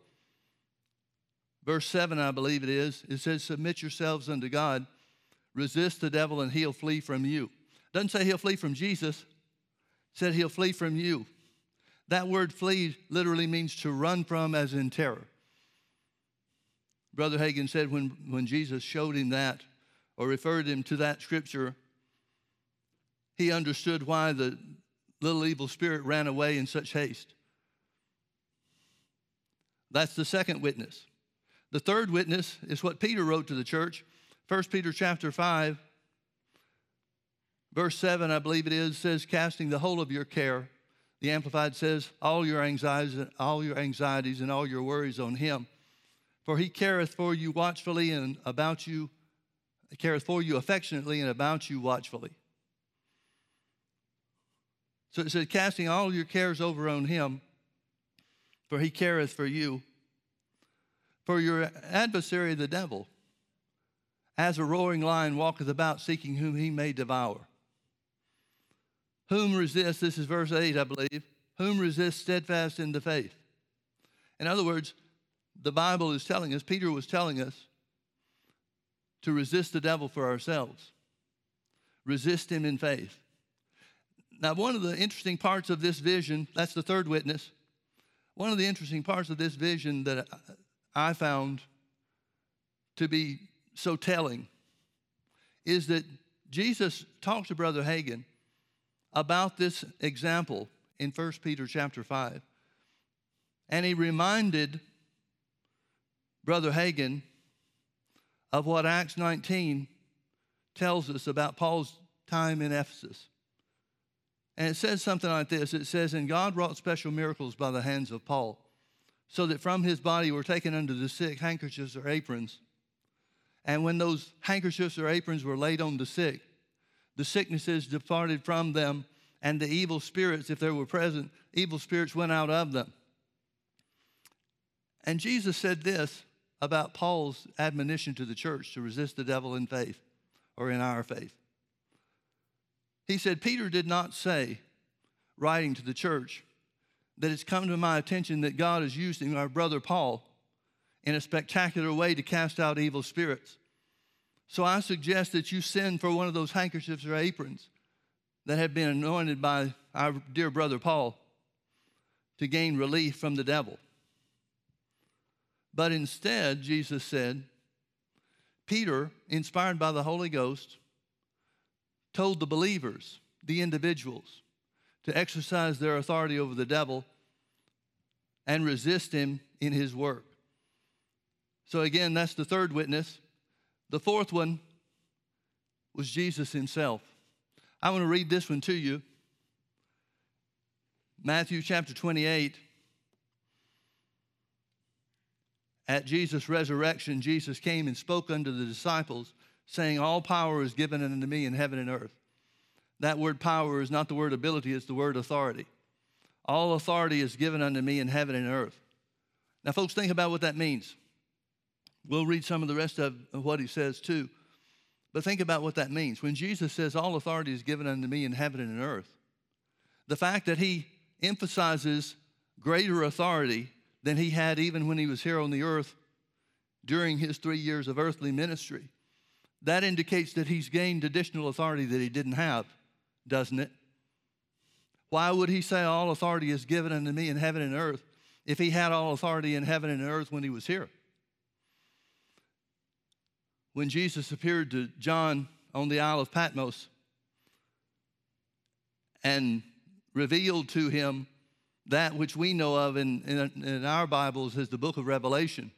[1.64, 3.05] verse 7, I believe it is.
[3.09, 4.86] It says, Submit yourselves unto God,
[5.55, 7.51] resist the devil, and he'll flee from you.
[7.92, 9.26] Doesn't say he'll flee from Jesus,
[10.14, 11.26] said he'll flee from you.
[12.08, 15.26] That word flee literally means to run from, as in terror.
[17.14, 19.62] Brother Hagin said when, when Jesus showed him that
[20.16, 21.74] or referred him to that scripture,
[23.36, 24.58] he understood why the
[25.20, 27.34] little evil spirit ran away in such haste.
[29.90, 31.06] That's the second witness.
[31.72, 34.04] The third witness is what Peter wrote to the church.
[34.48, 35.78] 1 Peter chapter 5,
[37.73, 40.68] verse 7, I believe it is, says, casting the whole of your care.
[41.21, 45.66] The Amplified says, all your anxieties, all your anxieties and all your worries on him.
[46.47, 49.11] For he careth for you watchfully and about you,
[49.99, 52.31] careth for you affectionately and about you watchfully.
[55.11, 57.41] So it says, casting all your cares over on him,
[58.68, 59.83] for he careth for you.
[61.27, 63.07] For your adversary, the devil,
[64.39, 67.41] as a roaring lion, walketh about seeking whom he may devour.
[69.31, 71.22] Whom resist, this is verse 8, I believe,
[71.57, 73.35] whom resist steadfast in the faith.
[74.39, 74.93] In other words,
[75.62, 77.55] the Bible is telling us, Peter was telling us,
[79.22, 80.93] to resist the devil for ourselves.
[82.07, 83.14] Resist him in faith.
[84.41, 87.51] Now, one of the interesting parts of this vision, that's the third witness,
[88.35, 90.26] one of the interesting parts of this vision that
[90.95, 91.61] I found
[92.97, 93.41] to be
[93.74, 94.49] so telling
[95.66, 96.05] is that
[96.51, 98.24] Jesus talked to Brother Hagin
[99.12, 102.42] about this example in 1 Peter chapter 5.
[103.68, 104.80] And he reminded
[106.44, 107.22] Brother Hagin
[108.52, 109.86] of what Acts 19
[110.74, 113.28] tells us about Paul's time in Ephesus.
[114.56, 117.82] And it says something like this it says, And God wrought special miracles by the
[117.82, 118.58] hands of Paul,
[119.28, 122.58] so that from his body were taken unto the sick handkerchiefs or aprons.
[123.64, 126.40] And when those handkerchiefs or aprons were laid on the sick,
[127.16, 129.04] the sicknesses departed from them,
[129.42, 132.92] and the evil spirits, if they were present, evil spirits went out of them.
[135.04, 136.24] And Jesus said this
[136.61, 139.98] about Paul's admonition to the church to resist the devil in faith
[140.56, 141.32] or in our faith.
[143.06, 144.61] He said, Peter did not say,
[145.38, 146.44] writing to the church,
[147.18, 150.22] that it's come to my attention that God is using our brother Paul
[151.04, 153.56] in a spectacular way to cast out evil spirits.
[154.51, 157.68] So I suggest that you send for one of those handkerchiefs or aprons
[158.46, 161.16] that have been anointed by our dear brother Paul
[162.38, 163.78] to gain relief from the devil.
[165.72, 167.44] But instead, Jesus said,
[168.66, 170.78] Peter, inspired by the Holy Ghost,
[172.12, 174.42] told the believers, the individuals,
[175.05, 177.05] to exercise their authority over the devil
[178.48, 180.24] and resist him in his work.
[181.66, 183.20] So, again, that's the third witness.
[183.91, 184.61] The fourth one
[185.95, 187.03] was Jesus himself.
[187.82, 189.03] I want to read this one to you.
[191.22, 192.55] Matthew chapter 28.
[195.88, 199.32] At Jesus' resurrection, Jesus came and spoke unto the disciples,
[199.66, 202.12] saying, All power is given unto me in heaven and earth.
[203.01, 205.66] That word power is not the word ability, it's the word authority.
[206.45, 208.78] All authority is given unto me in heaven and earth.
[209.64, 210.95] Now, folks, think about what that means.
[212.07, 214.28] We'll read some of the rest of what he says too.
[215.12, 216.22] But think about what that means.
[216.22, 219.12] When Jesus says, All authority is given unto me in heaven and in earth,
[220.07, 220.86] the fact that he
[221.22, 222.16] emphasizes
[222.61, 223.70] greater authority
[224.03, 225.94] than he had even when he was here on the earth
[226.84, 228.88] during his three years of earthly ministry.
[229.62, 232.66] That indicates that he's gained additional authority that he didn't have,
[233.26, 233.70] doesn't it?
[235.11, 238.03] Why would he say, All authority is given unto me in heaven and earth,
[238.46, 240.88] if he had all authority in heaven and earth when he was here?
[243.73, 246.89] When Jesus appeared to John on the Isle of Patmos
[249.23, 249.62] and
[250.14, 251.27] revealed to him
[251.87, 255.71] that which we know of in, in, in, our Bibles as the book of Revelation.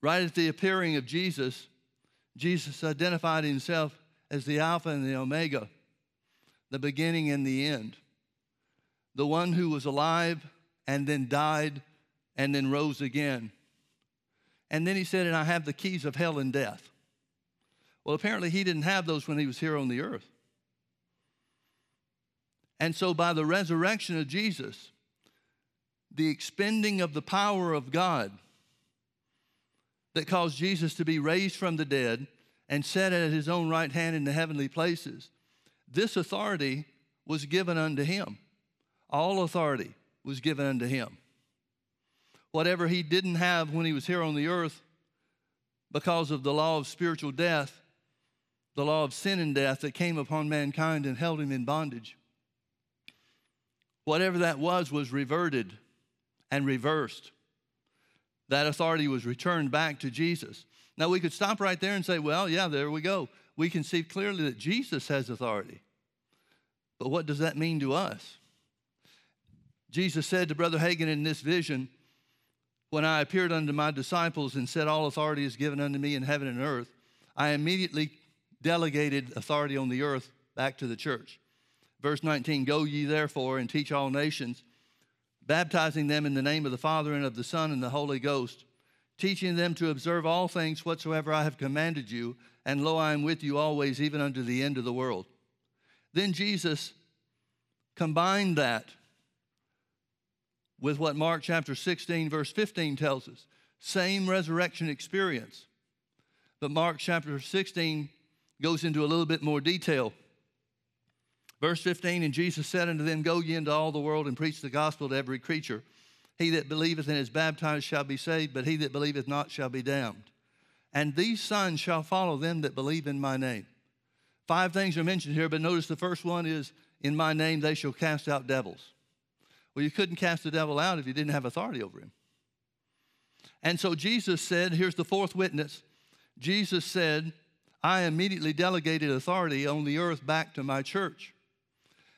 [0.00, 1.66] Right at the appearing of Jesus,
[2.36, 3.98] Jesus identified himself
[4.30, 5.68] as the Alpha and the Omega,
[6.70, 7.96] the beginning and the end,
[9.14, 10.46] the one who was alive
[10.86, 11.82] and then died
[12.36, 13.50] and then rose again.
[14.70, 16.90] And then he said, And I have the keys of hell and death.
[18.04, 20.28] Well, apparently he didn't have those when he was here on the earth.
[22.80, 24.92] And so, by the resurrection of Jesus,
[26.14, 28.32] the expending of the power of God
[30.14, 32.26] that caused Jesus to be raised from the dead
[32.68, 35.30] and set at his own right hand in the heavenly places,
[35.90, 36.84] this authority
[37.26, 38.38] was given unto him.
[39.10, 39.94] All authority
[40.24, 41.18] was given unto him.
[42.52, 44.82] Whatever he didn't have when he was here on the earth
[45.92, 47.82] because of the law of spiritual death,
[48.74, 52.16] the law of sin and death that came upon mankind and held him in bondage,
[54.04, 55.76] whatever that was, was reverted
[56.50, 57.32] and reversed.
[58.48, 60.64] That authority was returned back to Jesus.
[60.96, 63.28] Now, we could stop right there and say, well, yeah, there we go.
[63.56, 65.82] We can see clearly that Jesus has authority.
[66.98, 68.38] But what does that mean to us?
[69.90, 71.88] Jesus said to Brother Hagin in this vision,
[72.90, 76.22] When I appeared unto my disciples and said, All authority is given unto me in
[76.22, 76.88] heaven and earth,
[77.36, 78.10] I immediately
[78.62, 81.38] delegated authority on the earth back to the church.
[82.00, 84.62] Verse 19 Go ye therefore and teach all nations,
[85.46, 88.18] baptizing them in the name of the Father and of the Son and the Holy
[88.18, 88.64] Ghost,
[89.18, 93.22] teaching them to observe all things whatsoever I have commanded you, and lo, I am
[93.22, 95.26] with you always, even unto the end of the world.
[96.14, 96.92] Then Jesus
[97.96, 98.86] combined that
[100.80, 103.46] with what Mark chapter 16, verse 15 tells us
[103.80, 105.66] same resurrection experience.
[106.60, 108.08] But Mark chapter 16
[108.60, 110.12] goes into a little bit more detail.
[111.60, 114.60] Verse 15, and Jesus said unto them, Go ye into all the world and preach
[114.60, 115.82] the gospel to every creature.
[116.36, 119.68] He that believeth and is baptized shall be saved, but he that believeth not shall
[119.68, 120.22] be damned.
[120.92, 123.66] And these signs shall follow them that believe in my name.
[124.46, 127.74] Five things are mentioned here, but notice the first one is, In my name they
[127.74, 128.92] shall cast out devils.
[129.74, 132.12] Well, you couldn't cast the devil out if you didn't have authority over him.
[133.62, 135.82] And so Jesus said, Here's the fourth witness.
[136.38, 137.32] Jesus said,
[137.82, 141.34] I immediately delegated authority on the earth back to my church.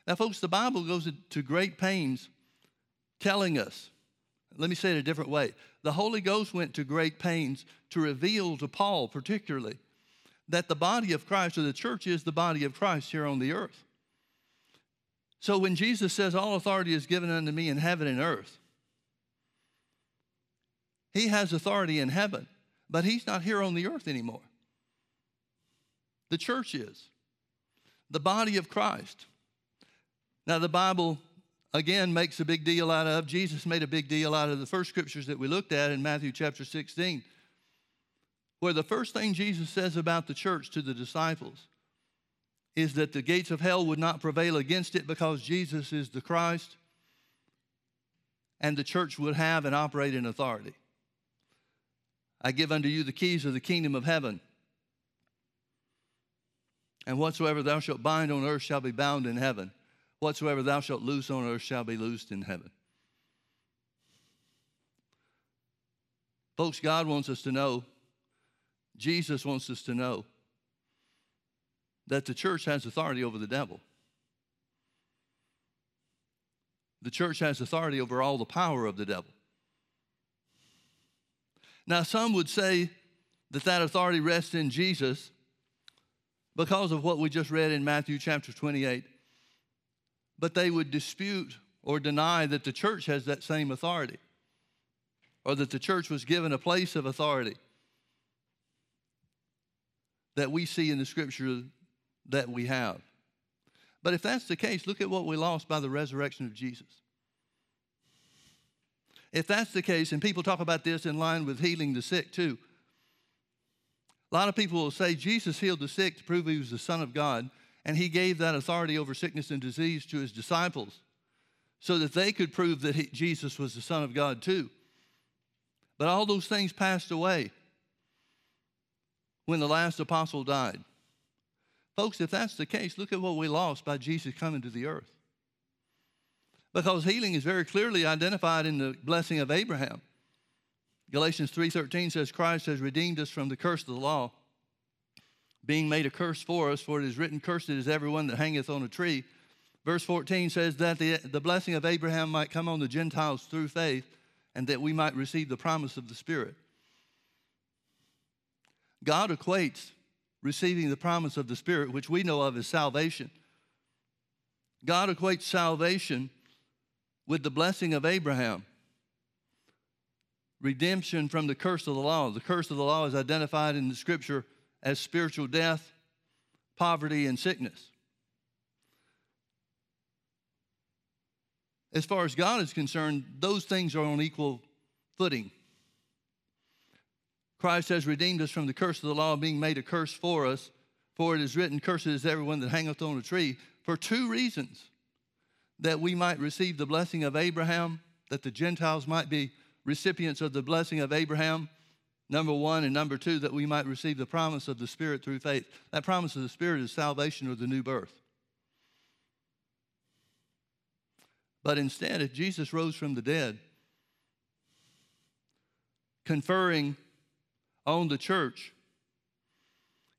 [0.07, 2.29] Now, folks, the Bible goes to great pains
[3.19, 3.89] telling us,
[4.57, 5.53] let me say it a different way.
[5.83, 9.77] The Holy Ghost went to great pains to reveal to Paul, particularly,
[10.49, 13.39] that the body of Christ or the church is the body of Christ here on
[13.39, 13.85] the earth.
[15.41, 18.59] So when Jesus says, All authority is given unto me in heaven and earth,
[21.13, 22.47] he has authority in heaven,
[22.89, 24.41] but he's not here on the earth anymore.
[26.29, 27.09] The church is,
[28.09, 29.25] the body of Christ.
[30.47, 31.17] Now, the Bible,
[31.73, 34.65] again, makes a big deal out of, Jesus made a big deal out of the
[34.65, 37.23] first scriptures that we looked at in Matthew chapter 16,
[38.59, 41.67] where the first thing Jesus says about the church to the disciples
[42.75, 46.21] is that the gates of hell would not prevail against it because Jesus is the
[46.21, 46.77] Christ
[48.61, 50.73] and the church would have and operate in authority.
[52.41, 54.39] I give unto you the keys of the kingdom of heaven.
[57.05, 59.71] And whatsoever thou shalt bind on earth shall be bound in heaven.
[60.19, 62.69] Whatsoever thou shalt loose on earth shall be loosed in heaven.
[66.55, 67.83] Folks, God wants us to know,
[68.95, 70.25] Jesus wants us to know
[72.11, 73.79] that the church has authority over the devil.
[77.01, 79.31] The church has authority over all the power of the devil.
[81.87, 82.89] Now, some would say
[83.51, 85.31] that that authority rests in Jesus
[86.57, 89.05] because of what we just read in Matthew chapter 28.
[90.37, 94.17] But they would dispute or deny that the church has that same authority
[95.45, 97.55] or that the church was given a place of authority
[100.35, 101.63] that we see in the scripture
[102.31, 103.01] that we have.
[104.03, 106.87] But if that's the case, look at what we lost by the resurrection of Jesus.
[109.31, 112.31] If that's the case, and people talk about this in line with healing the sick
[112.31, 112.57] too,
[114.31, 116.77] a lot of people will say Jesus healed the sick to prove he was the
[116.77, 117.49] Son of God,
[117.85, 120.99] and he gave that authority over sickness and disease to his disciples
[121.79, 124.69] so that they could prove that he, Jesus was the Son of God too.
[125.97, 127.51] But all those things passed away
[129.45, 130.81] when the last apostle died.
[131.95, 134.85] Folks, if that's the case, look at what we lost by Jesus coming to the
[134.85, 135.11] earth.
[136.73, 140.01] Because healing is very clearly identified in the blessing of Abraham.
[141.11, 144.31] Galatians 3:13 says Christ has redeemed us from the curse of the law,
[145.65, 148.69] being made a curse for us, for it is written, Cursed is everyone that hangeth
[148.69, 149.25] on a tree.
[149.83, 153.67] Verse 14 says that the, the blessing of Abraham might come on the Gentiles through
[153.67, 154.05] faith,
[154.55, 156.55] and that we might receive the promise of the Spirit.
[159.03, 159.91] God equates
[160.41, 163.29] receiving the promise of the Spirit, which we know of as salvation,
[164.83, 166.29] God equates salvation
[167.27, 168.65] with the blessing of Abraham.
[170.61, 172.29] Redemption from the curse of the law.
[172.29, 174.45] The curse of the law is identified in the scripture
[174.83, 175.93] as spiritual death,
[176.77, 177.89] poverty, and sickness.
[181.93, 184.61] As far as God is concerned, those things are on equal
[185.17, 185.51] footing.
[187.61, 190.47] Christ has redeemed us from the curse of the law, being made a curse for
[190.47, 190.71] us.
[191.13, 194.89] For it is written, Cursed is everyone that hangeth on a tree, for two reasons
[195.79, 198.01] that we might receive the blessing of Abraham,
[198.31, 199.51] that the Gentiles might be
[199.85, 201.69] recipients of the blessing of Abraham,
[202.29, 205.37] number one, and number two, that we might receive the promise of the Spirit through
[205.37, 205.65] faith.
[205.91, 208.13] That promise of the Spirit is salvation or the new birth.
[211.61, 213.59] But instead, if Jesus rose from the dead,
[216.25, 216.95] conferring
[217.99, 218.73] on the church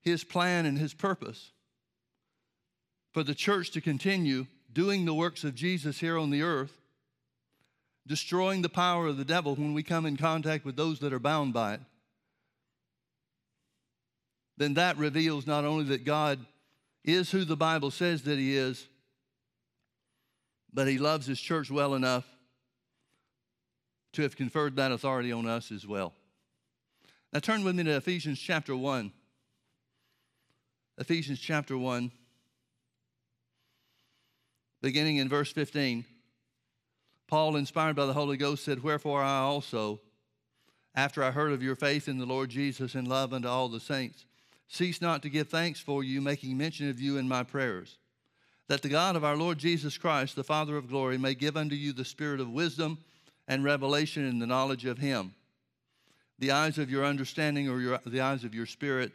[0.03, 1.53] his plan and his purpose
[3.13, 6.73] for the church to continue doing the works of Jesus here on the earth,
[8.07, 11.19] destroying the power of the devil when we come in contact with those that are
[11.19, 11.81] bound by it,
[14.57, 16.45] then that reveals not only that God
[17.05, 18.87] is who the Bible says that He is,
[20.73, 22.27] but He loves His church well enough
[24.15, 26.13] to have conferred that authority on us as well.
[27.33, 29.13] Now turn with me to Ephesians chapter 1.
[30.99, 32.11] Ephesians chapter 1
[34.83, 36.05] beginning in verse 15.
[37.29, 40.01] Paul, inspired by the Holy Ghost, said, Wherefore I also,
[40.95, 43.81] after I heard of your faith in the Lord Jesus and love unto all the
[43.81, 44.27] saints,
[44.69, 47.97] cease not to give thanks for you, making mention of you in my prayers,
[48.69, 51.75] that the God of our Lord Jesus Christ, the Father of glory, may give unto
[51.75, 52.99] you the spirit of wisdom
[53.49, 55.35] and revelation in the knowledge of him,
[56.43, 59.13] the eyes of your understanding or your, the eyes of your spirit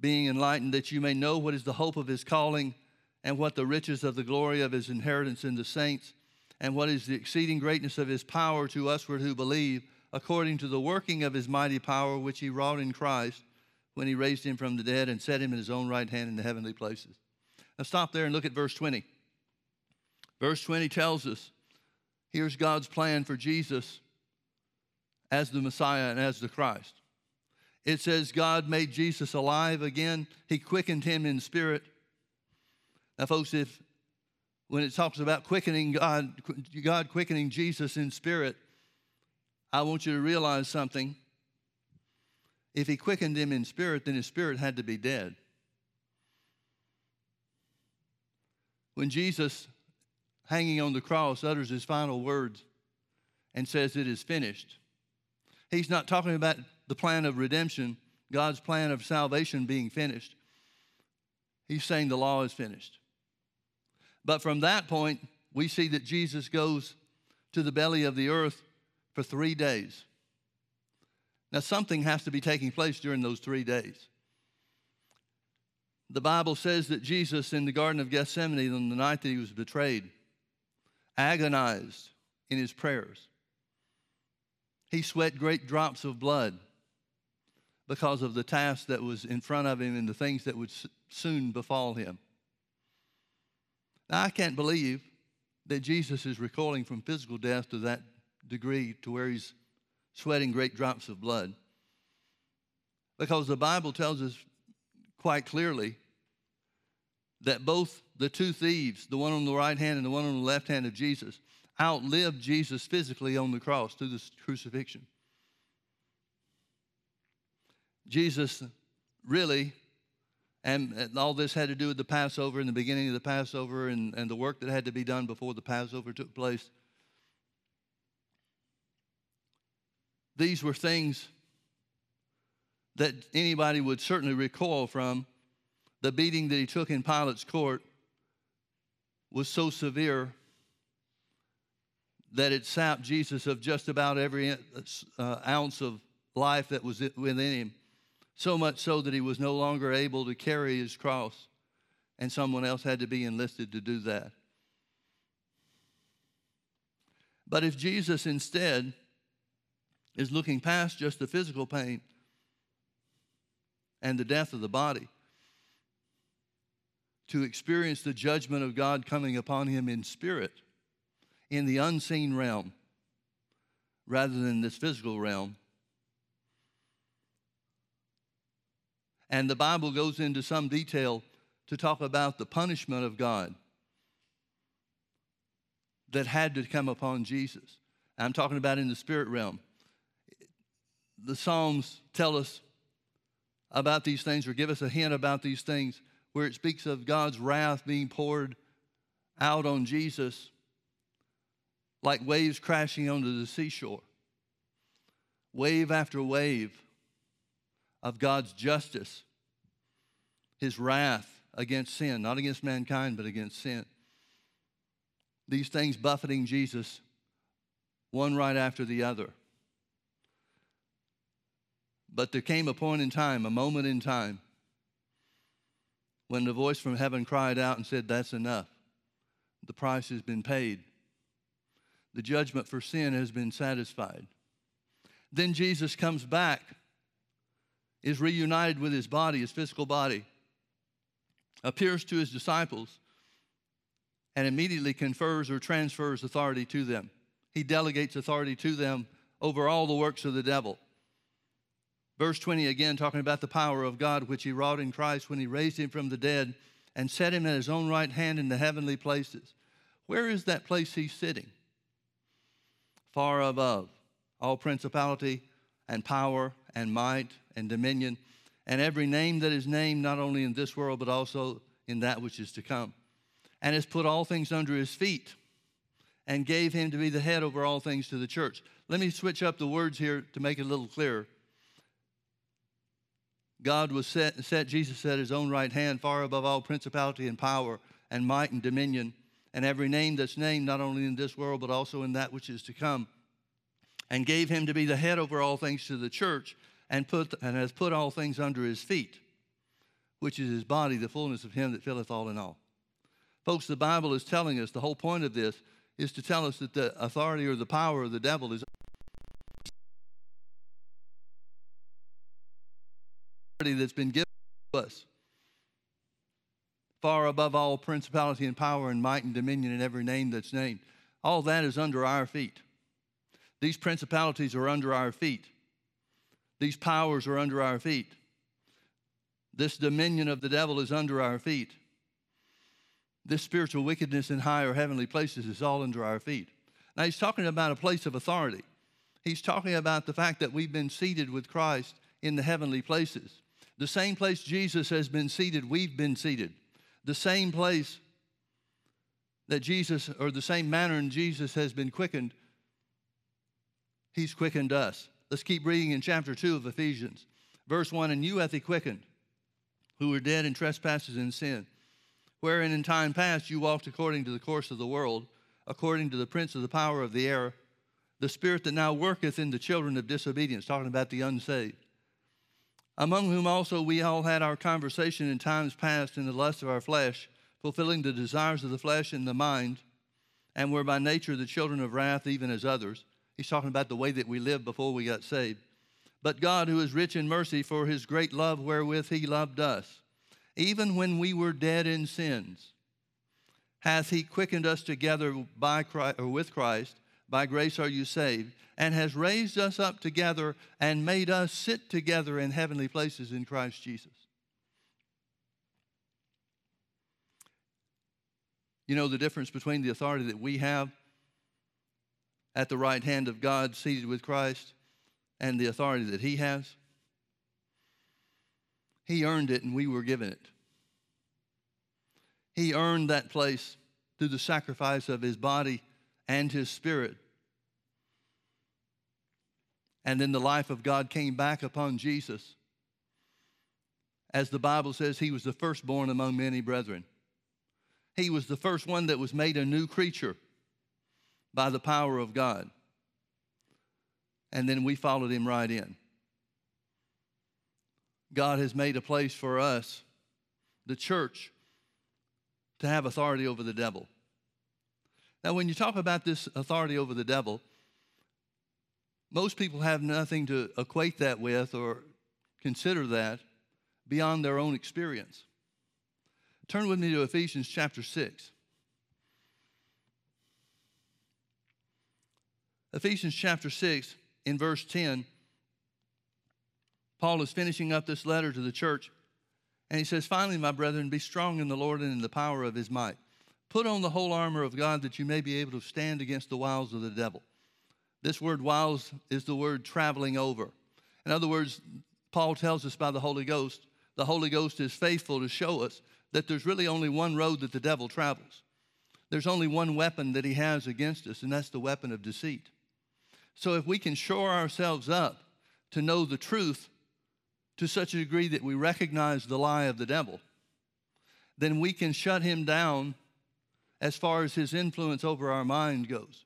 [0.00, 2.74] being enlightened, that you may know what is the hope of his calling
[3.22, 6.12] and what the riches of the glory of his inheritance in the saints,
[6.60, 10.66] and what is the exceeding greatness of his power to usward who believe, according to
[10.66, 13.44] the working of his mighty power which he wrought in Christ
[13.94, 16.28] when he raised him from the dead and set him in his own right hand
[16.28, 17.14] in the heavenly places.
[17.78, 19.04] Now stop there and look at verse 20.
[20.40, 21.52] Verse 20 tells us
[22.32, 24.00] here's God's plan for Jesus
[25.30, 26.94] as the Messiah and as the Christ.
[27.84, 31.82] It says God made Jesus alive again, He quickened him in spirit
[33.20, 33.78] now, folks, if
[34.68, 36.40] when it talks about quickening God,
[36.82, 38.56] God quickening Jesus in spirit,
[39.74, 41.14] I want you to realize something.
[42.74, 45.36] If he quickened him in spirit, then his spirit had to be dead.
[48.94, 49.68] When Jesus,
[50.46, 52.64] hanging on the cross, utters his final words
[53.54, 54.78] and says, It is finished,
[55.70, 56.56] he's not talking about
[56.88, 57.96] the plan of redemption,
[58.32, 60.34] God's plan of salvation being finished.
[61.68, 62.98] He's saying the law is finished.
[64.24, 65.20] But from that point,
[65.54, 66.94] we see that Jesus goes
[67.52, 68.62] to the belly of the earth
[69.14, 70.04] for three days.
[71.52, 74.08] Now, something has to be taking place during those three days.
[76.10, 79.36] The Bible says that Jesus in the Garden of Gethsemane on the night that he
[79.36, 80.10] was betrayed
[81.16, 82.08] agonized
[82.48, 83.28] in his prayers.
[84.90, 86.58] He sweat great drops of blood
[87.88, 90.70] because of the task that was in front of him and the things that would
[91.08, 92.18] soon befall him.
[94.08, 95.02] Now, I can't believe
[95.66, 98.00] that Jesus is recoiling from physical death to that
[98.48, 99.54] degree to where he's
[100.14, 101.54] sweating great drops of blood.
[103.18, 104.36] Because the Bible tells us
[105.18, 105.96] quite clearly
[107.42, 110.34] that both the two thieves, the one on the right hand and the one on
[110.34, 111.38] the left hand of Jesus,
[111.80, 115.06] outlived Jesus physically on the cross through the crucifixion.
[118.08, 118.62] Jesus
[119.26, 119.72] really
[120.62, 123.88] and, all this had to do with the Passover and the beginning of the Passover
[123.88, 126.68] and, and the work that had to be done before the Passover took place.
[130.36, 131.28] These were things
[132.96, 135.26] that anybody would certainly recoil from.
[136.02, 137.82] The beating that he took in Pilate's court
[139.30, 140.32] was so severe
[142.32, 144.56] that it sapped Jesus of just about every
[145.18, 146.00] uh, ounce of
[146.34, 147.74] life that was within him
[148.40, 151.48] so much so that he was no longer able to carry his cross,
[152.18, 154.32] and someone else had to be enlisted to do that.
[157.46, 158.94] But if Jesus instead
[160.16, 162.00] is looking past just the physical pain
[164.00, 165.08] and the death of the body
[167.28, 170.62] to experience the judgment of God coming upon him in spirit,
[171.50, 172.72] in the unseen realm,
[174.06, 175.56] rather than this physical realm,
[179.30, 181.22] And the Bible goes into some detail
[181.68, 183.54] to talk about the punishment of God
[186.10, 187.78] that had to come upon Jesus.
[188.18, 189.60] I'm talking about in the spirit realm.
[191.22, 192.60] The Psalms tell us
[193.70, 197.06] about these things or give us a hint about these things where it speaks of
[197.06, 198.56] God's wrath being poured
[199.40, 200.50] out on Jesus
[202.02, 204.00] like waves crashing onto the seashore.
[205.52, 206.72] Wave after wave
[208.02, 209.22] of God's justice,
[210.58, 213.84] his wrath against sin, not against mankind, but against sin.
[215.48, 217.00] These things buffeting Jesus,
[218.12, 219.30] one right after the other.
[222.12, 224.40] But there came a point in time, a moment in time,
[226.28, 228.66] when the voice from heaven cried out and said, That's enough.
[229.66, 230.80] The price has been paid.
[232.14, 234.26] The judgment for sin has been satisfied.
[235.32, 236.60] Then Jesus comes back,
[238.02, 240.24] is reunited with his body, his physical body,
[241.62, 242.98] appears to his disciples,
[244.34, 247.10] and immediately confers or transfers authority to them.
[247.52, 249.06] He delegates authority to them
[249.40, 250.78] over all the works of the devil.
[252.18, 255.38] Verse 20 again, talking about the power of God, which he wrought in Christ when
[255.38, 256.54] he raised him from the dead
[256.94, 259.54] and set him at his own right hand in the heavenly places.
[260.06, 261.50] Where is that place he's sitting?
[263.12, 263.88] Far above
[264.40, 265.42] all principality
[265.88, 268.16] and power and might and dominion
[268.66, 272.22] and every name that is named, not only in this world, but also in that
[272.22, 272.94] which is to come.
[273.60, 275.34] And has put all things under his feet
[276.26, 278.62] and gave him to be the head over all things to the church.
[278.88, 281.26] Let me switch up the words here to make it a little clearer.
[283.62, 287.36] God was set, set Jesus at his own right hand, far above all principality and
[287.36, 287.80] power
[288.10, 289.12] and might and dominion,
[289.52, 292.48] and every name that's named, not only in this world, but also in that which
[292.48, 293.08] is to come,
[294.10, 296.56] and gave him to be the head over all things to the church,
[296.88, 299.18] and, put, and has put all things under his feet,
[300.18, 302.56] which is his body, the fullness of him that filleth all in all.
[303.44, 305.56] Folks, the Bible is telling us the whole point of this
[305.98, 308.64] is to tell us that the authority or the power of the devil is
[313.62, 314.24] that's been given
[314.72, 315.04] to us
[317.00, 320.80] far above all principality and power and might and dominion and every name that's named.
[321.22, 322.60] All that is under our feet.
[323.60, 325.44] These principalities are under our feet.
[326.58, 328.08] These powers are under our feet.
[329.54, 331.70] This dominion of the devil is under our feet.
[333.24, 336.48] This spiritual wickedness in higher heavenly places is all under our feet.
[336.96, 338.64] Now, he's talking about a place of authority.
[339.24, 343.40] He's talking about the fact that we've been seated with Christ in the heavenly places.
[343.78, 346.52] The same place Jesus has been seated, we've been seated.
[347.04, 347.98] The same place
[349.48, 352.34] that Jesus, or the same manner in Jesus has been quickened,
[354.12, 355.08] he's quickened us.
[355.30, 357.26] Let's keep reading in chapter 2 of Ephesians.
[357.66, 359.02] Verse 1 And you hath he quickened,
[359.98, 361.66] who were dead in trespasses and sin,
[362.40, 365.26] wherein in time past you walked according to the course of the world,
[365.66, 367.54] according to the prince of the power of the air,
[368.18, 371.86] the spirit that now worketh in the children of disobedience, talking about the unsaved
[372.98, 376.68] among whom also we all had our conversation in times past in the lust of
[376.68, 377.28] our flesh,
[377.62, 379.78] fulfilling the desires of the flesh and the mind,
[380.54, 383.04] and were by nature the children of wrath, even as others.
[383.36, 385.60] He's talking about the way that we lived before we got saved.
[386.22, 390.00] But God, who is rich in mercy, for his great love wherewith he loved us,
[390.56, 392.72] even when we were dead in sins,
[393.78, 396.99] hath he quickened us together by Christ, or with Christ.
[397.30, 401.88] By grace are you saved and has raised us up together and made us sit
[401.88, 404.12] together in heavenly places in Christ Jesus.
[408.88, 410.90] You know the difference between the authority that we have
[412.56, 414.72] at the right hand of God, seated with Christ,
[415.38, 416.74] and the authority that He has?
[419.04, 420.48] He earned it and we were given it.
[422.56, 423.76] He earned that place
[424.18, 425.82] through the sacrifice of His body
[426.30, 427.16] and His spirit
[430.04, 432.54] and then the life of God came back upon Jesus.
[434.32, 437.04] As the Bible says, he was the firstborn among many brethren.
[438.16, 440.36] He was the first one that was made a new creature
[441.52, 442.70] by the power of God.
[444.52, 445.96] And then we followed him right in.
[448.32, 450.02] God has made a place for us,
[450.86, 451.52] the church,
[452.78, 454.08] to have authority over the devil.
[455.42, 457.62] Now, when you talk about this authority over the devil,
[459.32, 462.04] most people have nothing to equate that with or
[462.60, 463.40] consider that
[464.06, 465.44] beyond their own experience.
[466.68, 468.50] Turn with me to Ephesians chapter 6.
[472.92, 474.16] Ephesians chapter 6,
[474.46, 475.24] in verse 10,
[477.20, 479.12] Paul is finishing up this letter to the church,
[479.90, 482.64] and he says, Finally, my brethren, be strong in the Lord and in the power
[482.64, 483.16] of his might.
[483.70, 486.50] Put on the whole armor of God that you may be able to stand against
[486.50, 487.42] the wiles of the devil.
[488.22, 490.70] This word wiles is the word traveling over.
[491.24, 491.80] In other words,
[492.32, 496.02] Paul tells us by the Holy Ghost, the Holy Ghost is faithful to show us
[496.32, 498.62] that there's really only one road that the devil travels.
[499.30, 502.68] There's only one weapon that he has against us, and that's the weapon of deceit.
[503.54, 505.38] So if we can shore ourselves up
[505.92, 506.88] to know the truth
[507.76, 510.40] to such a degree that we recognize the lie of the devil,
[511.56, 513.14] then we can shut him down
[514.00, 516.44] as far as his influence over our mind goes.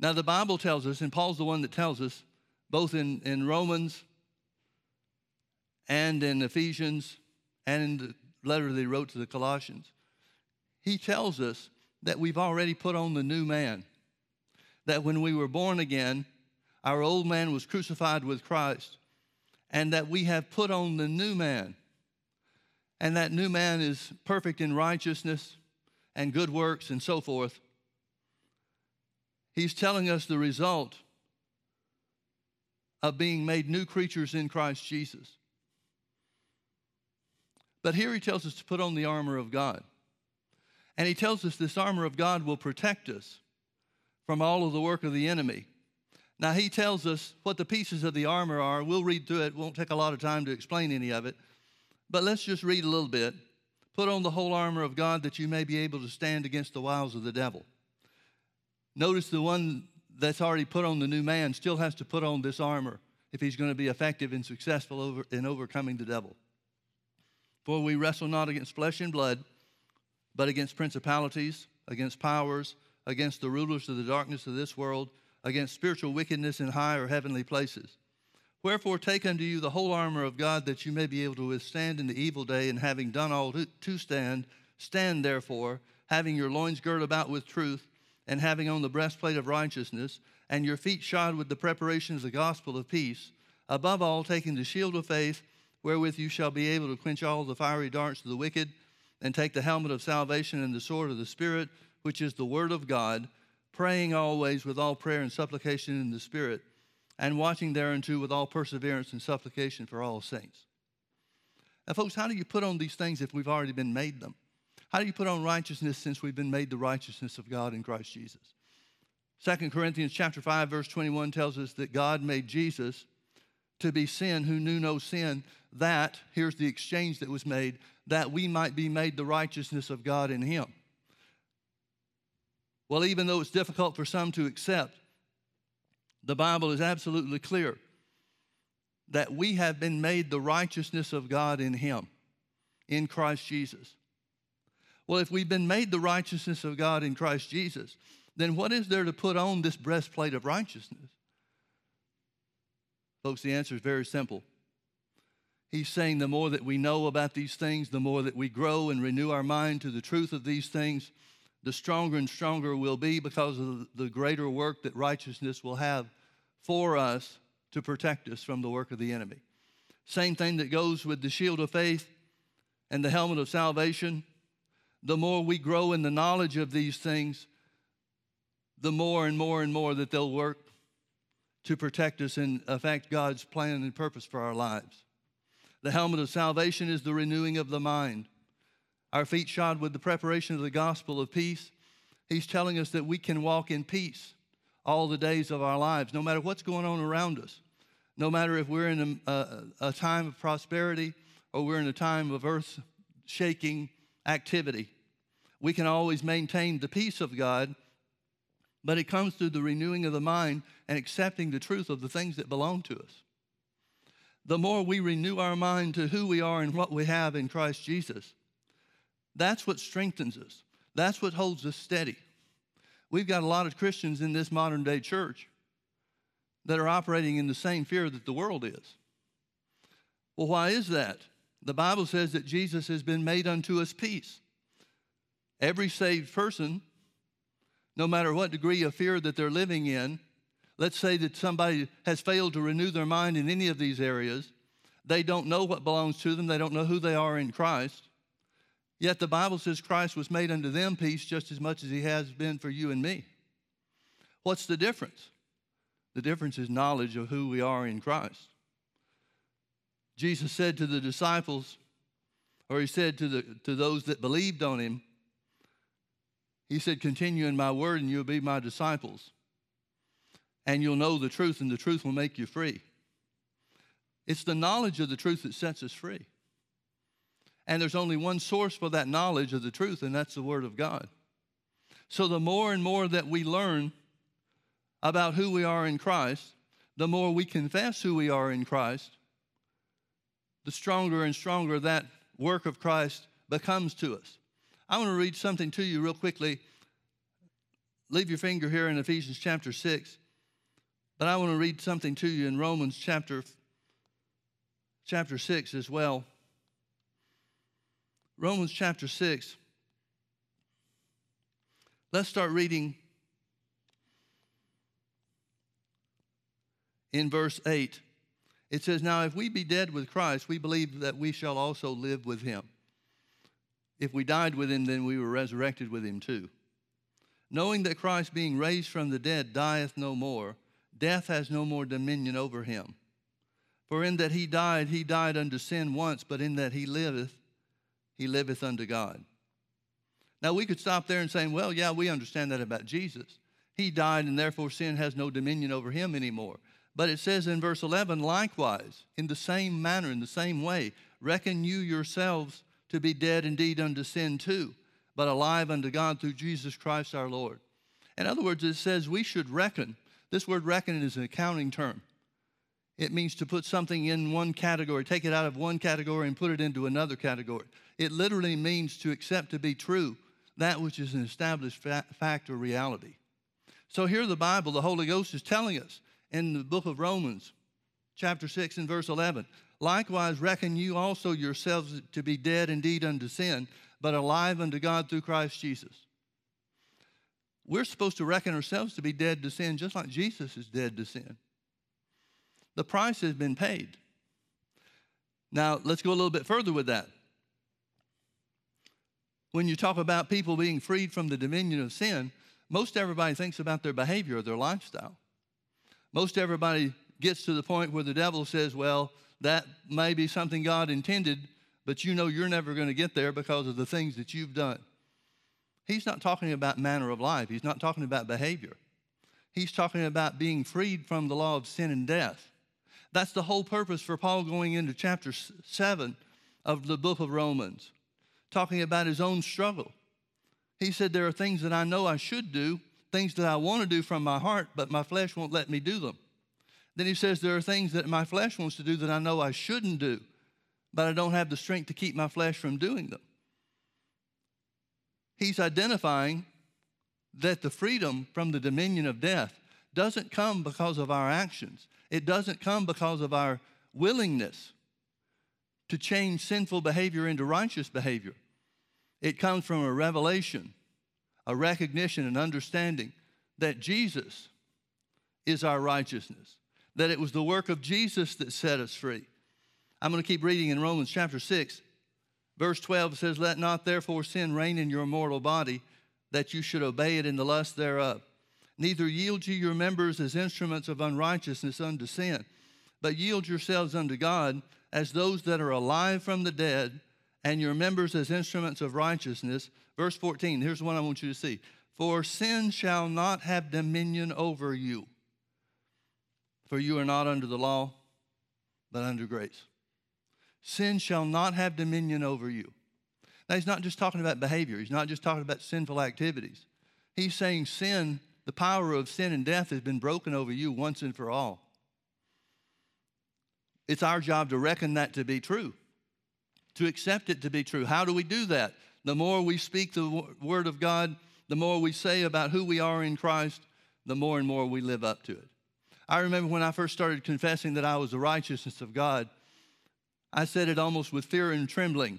[0.00, 2.22] Now, the Bible tells us, and Paul's the one that tells us,
[2.70, 4.04] both in, in Romans
[5.88, 7.16] and in Ephesians
[7.66, 8.14] and in the
[8.48, 9.90] letter that he wrote to the Colossians,
[10.82, 11.68] he tells us
[12.02, 13.84] that we've already put on the new man.
[14.86, 16.24] That when we were born again,
[16.84, 18.98] our old man was crucified with Christ,
[19.70, 21.74] and that we have put on the new man.
[23.00, 25.56] And that new man is perfect in righteousness
[26.16, 27.60] and good works and so forth.
[29.54, 30.96] He's telling us the result
[33.02, 35.32] of being made new creatures in Christ Jesus.
[37.82, 39.82] But here he tells us to put on the armor of God.
[40.96, 43.38] And he tells us this armor of God will protect us
[44.26, 45.66] from all of the work of the enemy.
[46.40, 48.84] Now, he tells us what the pieces of the armor are.
[48.84, 51.36] We'll read through it, won't take a lot of time to explain any of it.
[52.10, 53.34] But let's just read a little bit.
[53.94, 56.72] Put on the whole armor of God that you may be able to stand against
[56.72, 57.66] the wiles of the devil.
[58.94, 59.88] Notice the one
[60.18, 63.00] that's already put on the new man still has to put on this armor
[63.32, 66.36] if he's going to be effective and successful over, in overcoming the devil.
[67.64, 69.44] For we wrestle not against flesh and blood,
[70.34, 75.10] but against principalities, against powers, against the rulers of the darkness of this world,
[75.44, 77.98] against spiritual wickedness in high or heavenly places.
[78.62, 81.46] Wherefore, take unto you the whole armor of God, that you may be able to
[81.46, 84.46] withstand in the evil day, and having done all to stand,
[84.78, 87.86] stand therefore, having your loins girt about with truth,
[88.26, 90.18] and having on the breastplate of righteousness,
[90.50, 93.30] and your feet shod with the preparation of the gospel of peace.
[93.68, 95.42] Above all, taking the shield of faith,
[95.84, 98.70] wherewith you shall be able to quench all the fiery darts of the wicked,
[99.22, 101.68] and take the helmet of salvation and the sword of the Spirit,
[102.02, 103.28] which is the word of God,
[103.72, 106.62] praying always with all prayer and supplication in the Spirit
[107.18, 110.66] and watching thereunto with all perseverance and supplication for all saints.
[111.86, 114.34] Now, folks, how do you put on these things if we've already been made them?
[114.90, 117.82] How do you put on righteousness since we've been made the righteousness of God in
[117.82, 118.40] Christ Jesus?
[119.44, 123.04] 2 Corinthians chapter 5 verse 21 tells us that God made Jesus
[123.80, 128.32] to be sin who knew no sin that here's the exchange that was made that
[128.32, 130.72] we might be made the righteousness of God in him.
[132.88, 134.94] Well, even though it's difficult for some to accept,
[136.28, 137.78] the Bible is absolutely clear
[139.08, 142.06] that we have been made the righteousness of God in Him,
[142.86, 143.94] in Christ Jesus.
[145.06, 147.96] Well, if we've been made the righteousness of God in Christ Jesus,
[148.36, 151.08] then what is there to put on this breastplate of righteousness?
[153.22, 154.42] Folks, the answer is very simple.
[155.72, 158.90] He's saying the more that we know about these things, the more that we grow
[158.90, 161.10] and renew our mind to the truth of these things,
[161.62, 166.06] the stronger and stronger we'll be because of the greater work that righteousness will have
[166.62, 167.38] for us
[167.72, 169.36] to protect us from the work of the enemy.
[170.06, 172.08] Same thing that goes with the shield of faith
[172.90, 174.24] and the helmet of salvation.
[175.02, 177.46] The more we grow in the knowledge of these things,
[178.80, 180.58] the more and more and more that they'll work
[181.64, 185.04] to protect us and affect God's plan and purpose for our lives.
[185.82, 188.28] The helmet of salvation is the renewing of the mind.
[189.12, 191.70] Our feet shod with the preparation of the gospel of peace.
[192.28, 194.34] He's telling us that we can walk in peace
[194.84, 197.60] all the days of our lives, no matter what's going on around us.
[198.16, 201.14] No matter if we're in a, a, a time of prosperity
[201.52, 202.80] or we're in a time of earth
[203.26, 203.90] shaking
[204.26, 204.88] activity,
[205.60, 207.74] we can always maintain the peace of God,
[208.84, 212.08] but it comes through the renewing of the mind and accepting the truth of the
[212.08, 213.22] things that belong to us.
[214.44, 217.48] The more we renew our mind to who we are and what we have in
[217.48, 218.34] Christ Jesus,
[219.38, 220.62] that's what strengthens us.
[220.94, 222.16] That's what holds us steady.
[223.10, 225.48] We've got a lot of Christians in this modern day church
[226.66, 228.96] that are operating in the same fear that the world is.
[230.36, 231.18] Well, why is that?
[231.62, 234.40] The Bible says that Jesus has been made unto us peace.
[235.60, 236.82] Every saved person,
[237.96, 240.20] no matter what degree of fear that they're living in,
[240.76, 244.52] let's say that somebody has failed to renew their mind in any of these areas,
[245.04, 248.07] they don't know what belongs to them, they don't know who they are in Christ.
[249.00, 252.02] Yet the Bible says Christ was made unto them peace just as much as he
[252.02, 253.24] has been for you and me.
[254.42, 255.30] What's the difference?
[256.14, 258.48] The difference is knowledge of who we are in Christ.
[260.16, 261.76] Jesus said to the disciples,
[262.68, 265.02] Or he said to, the, to those that believed on him,
[266.68, 269.30] he said, Continue in my word, and you'll be my disciples.
[270.66, 272.82] And you'll know the truth, and the truth will make you free.
[274.26, 276.26] It's the knowledge of the truth that sets us free.
[277.68, 280.64] And there's only one source for that knowledge of the truth, and that's the Word
[280.64, 281.06] of God.
[282.08, 283.92] So the more and more that we learn
[285.02, 286.54] about who we are in Christ,
[286.96, 289.18] the more we confess who we are in Christ,
[290.64, 292.06] the stronger and stronger that
[292.38, 294.38] work of Christ becomes to us.
[294.88, 296.60] I want to read something to you real quickly.
[298.08, 300.16] Leave your finger here in Ephesians chapter 6.
[301.18, 303.44] But I want to read something to you in Romans chapter,
[305.04, 306.24] chapter 6 as well.
[308.38, 309.56] Romans chapter 6.
[312.12, 312.94] Let's start reading
[317.12, 318.00] in verse 8.
[318.70, 321.90] It says, Now if we be dead with Christ, we believe that we shall also
[321.90, 322.62] live with him.
[323.98, 326.48] If we died with him, then we were resurrected with him too.
[327.50, 330.54] Knowing that Christ, being raised from the dead, dieth no more,
[330.96, 332.94] death has no more dominion over him.
[333.88, 337.37] For in that he died, he died unto sin once, but in that he liveth,
[338.18, 339.24] he liveth unto God.
[340.42, 343.38] Now we could stop there and say, well, yeah, we understand that about Jesus.
[343.74, 346.58] He died, and therefore sin has no dominion over him anymore.
[346.96, 350.92] But it says in verse 11, likewise, in the same manner, in the same way,
[351.20, 354.74] reckon you yourselves to be dead indeed unto sin too,
[355.14, 357.60] but alive unto God through Jesus Christ our Lord.
[358.16, 359.96] In other words, it says we should reckon.
[360.30, 362.02] This word reckon is an accounting term.
[362.96, 366.36] It means to put something in one category, take it out of one category and
[366.36, 367.64] put it into another category.
[367.98, 370.16] It literally means to accept to be true
[370.56, 373.14] that which is an established fact or reality.
[373.88, 377.52] So here the Bible, the Holy Ghost is telling us in the book of Romans,
[378.16, 379.46] chapter 6 and verse 11
[379.80, 383.68] Likewise, reckon you also yourselves to be dead indeed unto sin,
[384.00, 386.06] but alive unto God through Christ Jesus.
[387.64, 390.96] We're supposed to reckon ourselves to be dead to sin just like Jesus is dead
[390.96, 391.36] to sin.
[392.74, 393.96] The price has been paid.
[395.52, 397.06] Now, let's go a little bit further with that.
[399.52, 402.32] When you talk about people being freed from the dominion of sin,
[402.68, 405.16] most everybody thinks about their behavior or their lifestyle.
[406.12, 410.62] Most everybody gets to the point where the devil says, Well, that may be something
[410.62, 411.38] God intended,
[411.86, 414.54] but you know you're never going to get there because of the things that you've
[414.54, 414.78] done.
[415.86, 418.76] He's not talking about manner of life, he's not talking about behavior.
[419.52, 422.52] He's talking about being freed from the law of sin and death.
[423.12, 426.16] That's the whole purpose for Paul going into chapter 7
[426.64, 427.90] of the book of Romans,
[428.50, 429.92] talking about his own struggle.
[430.80, 432.80] He said, There are things that I know I should do,
[433.12, 435.80] things that I want to do from my heart, but my flesh won't let me
[435.80, 436.18] do them.
[436.96, 439.40] Then he says, There are things that my flesh wants to do that I know
[439.40, 440.20] I shouldn't do,
[440.92, 443.20] but I don't have the strength to keep my flesh from doing them.
[445.36, 446.46] He's identifying
[447.38, 449.60] that the freedom from the dominion of death
[449.94, 453.60] doesn't come because of our actions, it doesn't come because of our
[453.92, 454.72] willingness
[455.88, 458.34] to change sinful behavior into righteous behavior.
[459.20, 460.74] It comes from a revelation,
[461.46, 463.12] a recognition, and understanding
[463.58, 464.48] that Jesus
[465.46, 466.56] is our righteousness
[466.98, 469.22] that it was the work of Jesus that set us free.
[470.02, 471.80] I'm going to keep reading in Romans chapter 6.
[472.58, 475.80] Verse 12 says, Let not therefore sin reign in your mortal body,
[476.32, 478.22] that you should obey it in the lust thereof.
[478.78, 482.44] Neither yield ye your members as instruments of unrighteousness unto sin,
[483.00, 484.60] but yield yourselves unto God
[484.92, 487.00] as those that are alive from the dead,
[487.44, 489.70] and your members as instruments of righteousness.
[489.96, 491.60] Verse 14, here's one I want you to see.
[491.96, 495.06] For sin shall not have dominion over you.
[496.66, 497.94] For you are not under the law,
[498.92, 499.62] but under grace.
[500.62, 502.72] Sin shall not have dominion over you.
[503.48, 506.66] Now, he's not just talking about behavior, he's not just talking about sinful activities.
[507.16, 511.02] He's saying sin, the power of sin and death, has been broken over you once
[511.02, 511.67] and for all.
[513.88, 515.72] It's our job to reckon that to be true,
[516.74, 517.86] to accept it to be true.
[517.86, 518.74] How do we do that?
[519.04, 521.16] The more we speak the word of God,
[521.48, 523.62] the more we say about who we are in Christ,
[524.04, 525.48] the more and more we live up to it.
[526.08, 529.28] I remember when I first started confessing that I was the righteousness of God,
[530.32, 532.18] I said it almost with fear and trembling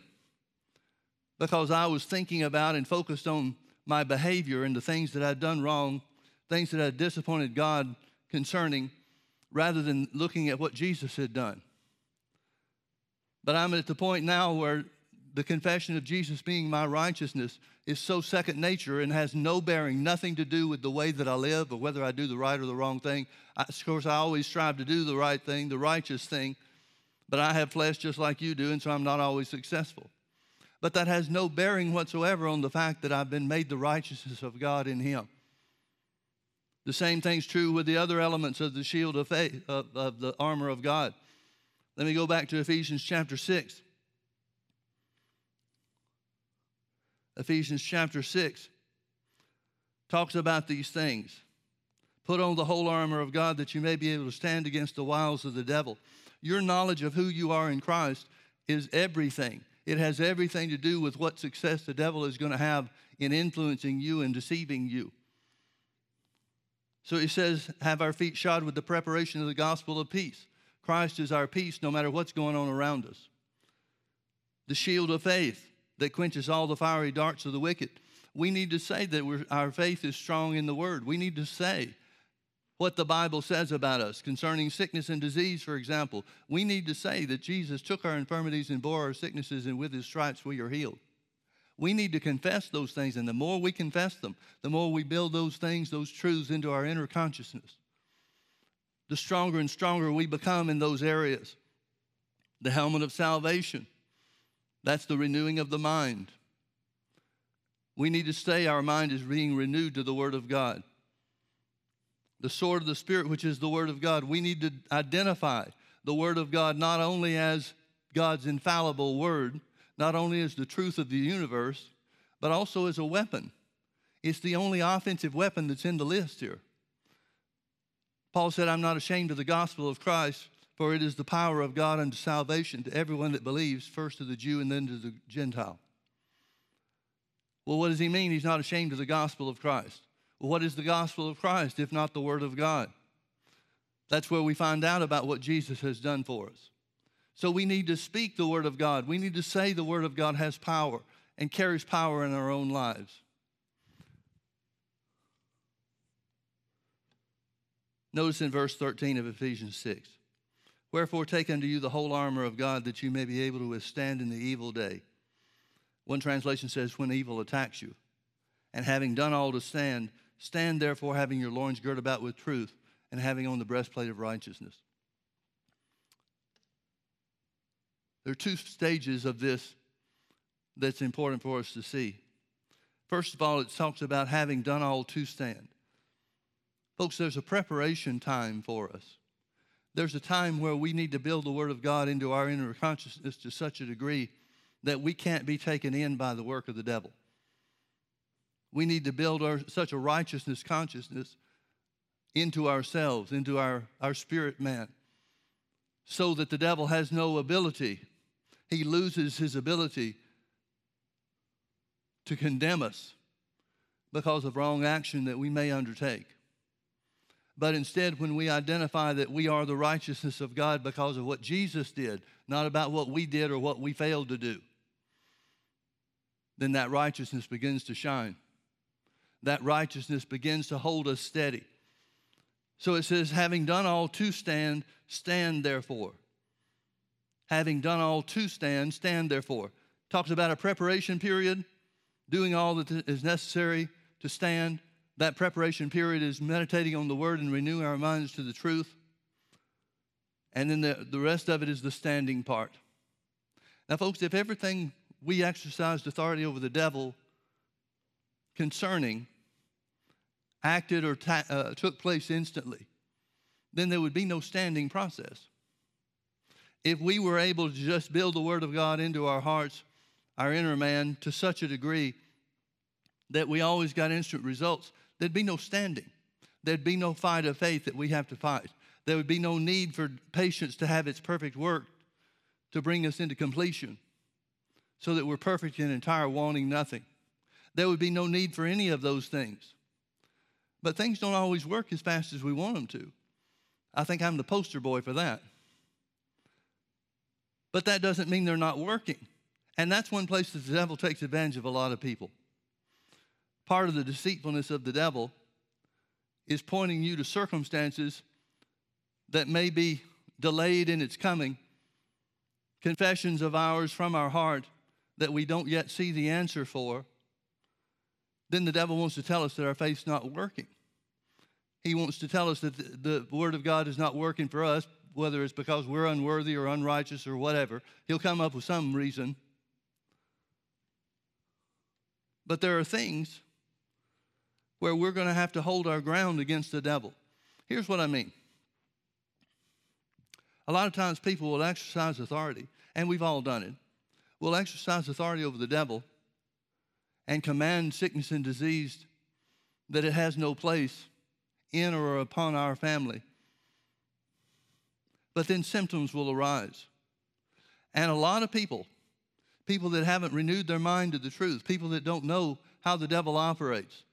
[1.38, 3.56] because I was thinking about and focused on
[3.86, 6.02] my behavior and the things that I'd done wrong,
[6.50, 7.96] things that had disappointed God
[8.30, 8.92] concerning,
[9.52, 11.62] rather than looking at what Jesus had done.
[13.44, 14.86] But I'm at the point now where
[15.34, 20.04] the confession of Jesus being my righteousness is so second nature and has no bearing,
[20.04, 22.60] nothing to do with the way that I live or whether I do the right
[22.60, 23.26] or the wrong thing.
[23.58, 26.56] I, of course, I always strive to do the right thing, the righteous thing,
[27.28, 30.10] but I have flesh just like you do, and so I'm not always successful.
[30.82, 34.44] But that has no bearing whatsoever on the fact that I've been made the righteousness
[34.44, 35.28] of God in Him.
[36.90, 40.20] The same thing's true with the other elements of the shield of faith, of, of
[40.20, 41.14] the armor of God.
[41.96, 43.82] Let me go back to Ephesians chapter 6.
[47.38, 48.70] Ephesians chapter 6
[50.10, 51.40] talks about these things.
[52.26, 54.96] Put on the whole armor of God that you may be able to stand against
[54.96, 55.96] the wiles of the devil.
[56.42, 58.28] Your knowledge of who you are in Christ
[58.68, 59.62] is everything.
[59.86, 62.90] It has everything to do with what success the devil is going to have
[63.20, 65.12] in influencing you and deceiving you.
[67.10, 70.46] So he says, have our feet shod with the preparation of the gospel of peace.
[70.84, 73.30] Christ is our peace no matter what's going on around us.
[74.68, 77.90] The shield of faith that quenches all the fiery darts of the wicked.
[78.36, 81.04] We need to say that our faith is strong in the word.
[81.04, 81.96] We need to say
[82.78, 86.24] what the Bible says about us concerning sickness and disease, for example.
[86.48, 89.94] We need to say that Jesus took our infirmities and bore our sicknesses, and with
[89.94, 91.00] his stripes we are healed.
[91.80, 95.04] We need to confess those things, and the more we confess them, the more we
[95.04, 97.78] build those things, those truths into our inner consciousness
[99.10, 101.56] the stronger and stronger we become in those areas.
[102.62, 103.88] The helmet of salvation,
[104.84, 106.32] that's the renewing of the mind.
[107.98, 110.84] We need to stay our mind is being renewed to the Word of God.
[112.42, 115.66] The sword of the Spirit, which is the Word of God, we need to identify
[116.06, 117.74] the Word of God not only as
[118.14, 119.60] God's infallible Word,
[120.00, 121.90] not only as the truth of the universe,
[122.40, 123.52] but also as a weapon.
[124.24, 126.60] It's the only offensive weapon that's in the list here.
[128.32, 131.62] Paul said, I'm not ashamed of the gospel of Christ, for it is the power
[131.62, 134.98] of God unto salvation to everyone that believes, first to the Jew and then to
[134.98, 135.80] the Gentile.
[137.66, 138.32] Well, what does he mean?
[138.32, 140.02] He's not ashamed of the gospel of Christ.
[140.40, 142.90] Well, what is the gospel of Christ if not the word of God?
[144.10, 146.70] That's where we find out about what Jesus has done for us.
[147.36, 149.08] So we need to speak the word of God.
[149.08, 151.02] We need to say the word of God has power
[151.38, 153.22] and carries power in our own lives.
[158.14, 160.10] Notice in verse 13 of Ephesians 6
[160.92, 163.70] Wherefore take unto you the whole armor of God that you may be able to
[163.70, 165.04] withstand in the evil day.
[166.06, 167.94] One translation says, When evil attacks you.
[168.74, 172.74] And having done all to stand, stand therefore having your loins girt about with truth
[173.12, 174.76] and having on the breastplate of righteousness.
[178.30, 179.74] There are two stages of this
[180.78, 182.20] that's important for us to see.
[183.08, 185.68] First of all, it talks about having done all to stand.
[186.96, 189.18] Folks, there's a preparation time for us.
[189.96, 192.72] There's a time where we need to build the Word of God into our inner
[192.76, 194.30] consciousness to such a degree
[194.84, 197.12] that we can't be taken in by the work of the devil.
[198.72, 201.36] We need to build our, such a righteousness consciousness
[202.36, 204.88] into ourselves, into our, our spirit man,
[206.06, 208.02] so that the devil has no ability.
[208.70, 210.16] He loses his ability
[212.26, 213.14] to condemn us
[214.14, 216.28] because of wrong action that we may undertake.
[217.58, 221.42] But instead, when we identify that we are the righteousness of God because of what
[221.42, 224.60] Jesus did, not about what we did or what we failed to do,
[226.58, 228.36] then that righteousness begins to shine.
[229.44, 231.64] That righteousness begins to hold us steady.
[232.78, 236.14] So it says, having done all to stand, stand therefore.
[237.50, 239.72] Having done all to stand, stand therefore.
[240.10, 241.66] Talks about a preparation period,
[242.30, 243.90] doing all that is necessary
[244.20, 244.80] to stand,
[245.18, 248.96] that preparation period is meditating on the word and renewing our minds to the truth.
[250.54, 252.72] And then the, the rest of it is the standing part.
[253.88, 257.16] Now, folks, if everything we exercised authority over the devil
[258.56, 259.28] concerning
[260.64, 262.86] acted or ta- uh, took place instantly,
[263.74, 265.48] then there would be no standing process.
[266.84, 269.84] If we were able to just build the Word of God into our hearts,
[270.38, 272.14] our inner man, to such a degree
[273.30, 276.10] that we always got instant results, there'd be no standing.
[276.64, 278.70] There'd be no fight of faith that we have to fight.
[279.06, 281.86] There would be no need for patience to have its perfect work
[282.72, 283.98] to bring us into completion
[285.00, 287.04] so that we're perfect and entire, wanting nothing.
[287.76, 289.74] There would be no need for any of those things.
[290.82, 293.12] But things don't always work as fast as we want them to.
[293.94, 295.42] I think I'm the poster boy for that.
[297.72, 299.28] But that doesn't mean they're not working.
[299.78, 302.32] And that's one place that the devil takes advantage of a lot of people
[303.70, 305.32] part of the deceitfulness of the devil
[306.48, 308.24] is pointing you to circumstances
[309.30, 310.02] that may be
[310.40, 311.56] delayed in its coming,
[312.82, 314.66] confessions of ours from our heart
[315.20, 317.06] that we don't yet see the answer for,
[318.50, 320.66] then the devil wants to tell us that our faith's not working.
[321.84, 324.64] He wants to tell us that the, the Word of God is not working for
[324.64, 327.82] us, whether it's because we're unworthy or unrighteous or whatever.
[328.08, 329.36] He'll come up with some reason
[332.50, 333.42] But there are things
[334.80, 337.14] where we're going to have to hold our ground against the devil.
[337.68, 338.32] Here's what I mean.
[340.68, 343.74] A lot of times people will exercise authority, and we've all done it.
[344.40, 346.04] We'll exercise authority over the devil
[347.28, 349.06] and command sickness and disease
[349.92, 351.06] that it has no place
[351.72, 353.22] in or upon our family.
[355.34, 356.88] But then symptoms will arise.
[357.94, 358.86] And a lot of people,
[359.66, 363.08] people that haven't renewed their mind to the truth, people that don't know how the
[363.08, 364.04] devil operates,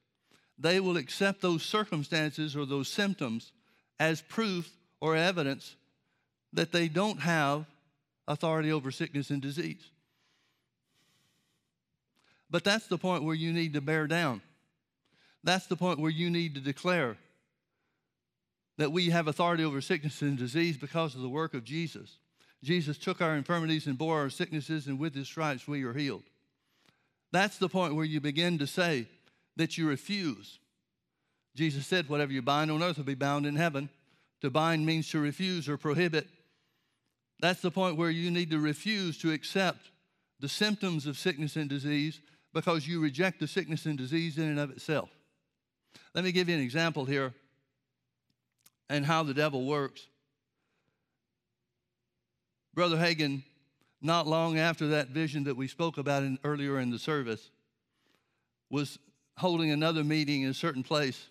[0.59, 3.52] they will accept those circumstances or those symptoms
[3.98, 4.70] as proof
[5.01, 5.76] or evidence
[6.52, 7.66] that they don't have
[8.28, 9.90] authority over sickness and disease.
[12.51, 14.40] But that's the point where you need to bear down.
[15.44, 17.16] That's the point where you need to declare
[18.78, 22.19] that we have authority over sickness and disease because of the work of Jesus.
[22.62, 26.24] Jesus took our infirmities and bore our sicknesses, and with his stripes we are healed.
[27.32, 29.07] That's the point where you begin to say
[29.57, 30.59] that you refuse.
[31.55, 33.89] Jesus said, Whatever you bind on earth will be bound in heaven.
[34.43, 36.28] To bind means to refuse or prohibit.
[37.40, 39.90] That's the point where you need to refuse to accept
[40.40, 42.20] the symptoms of sickness and disease
[42.53, 45.11] because you reject the sickness and disease in and of itself.
[46.15, 47.35] Let me give you an example here
[48.88, 50.06] and how the devil works.
[52.74, 53.42] Brother Hagin,
[54.02, 57.50] not long after that vision that we spoke about in, earlier in the service,
[58.70, 58.98] was
[59.38, 61.26] holding another meeting in a certain place.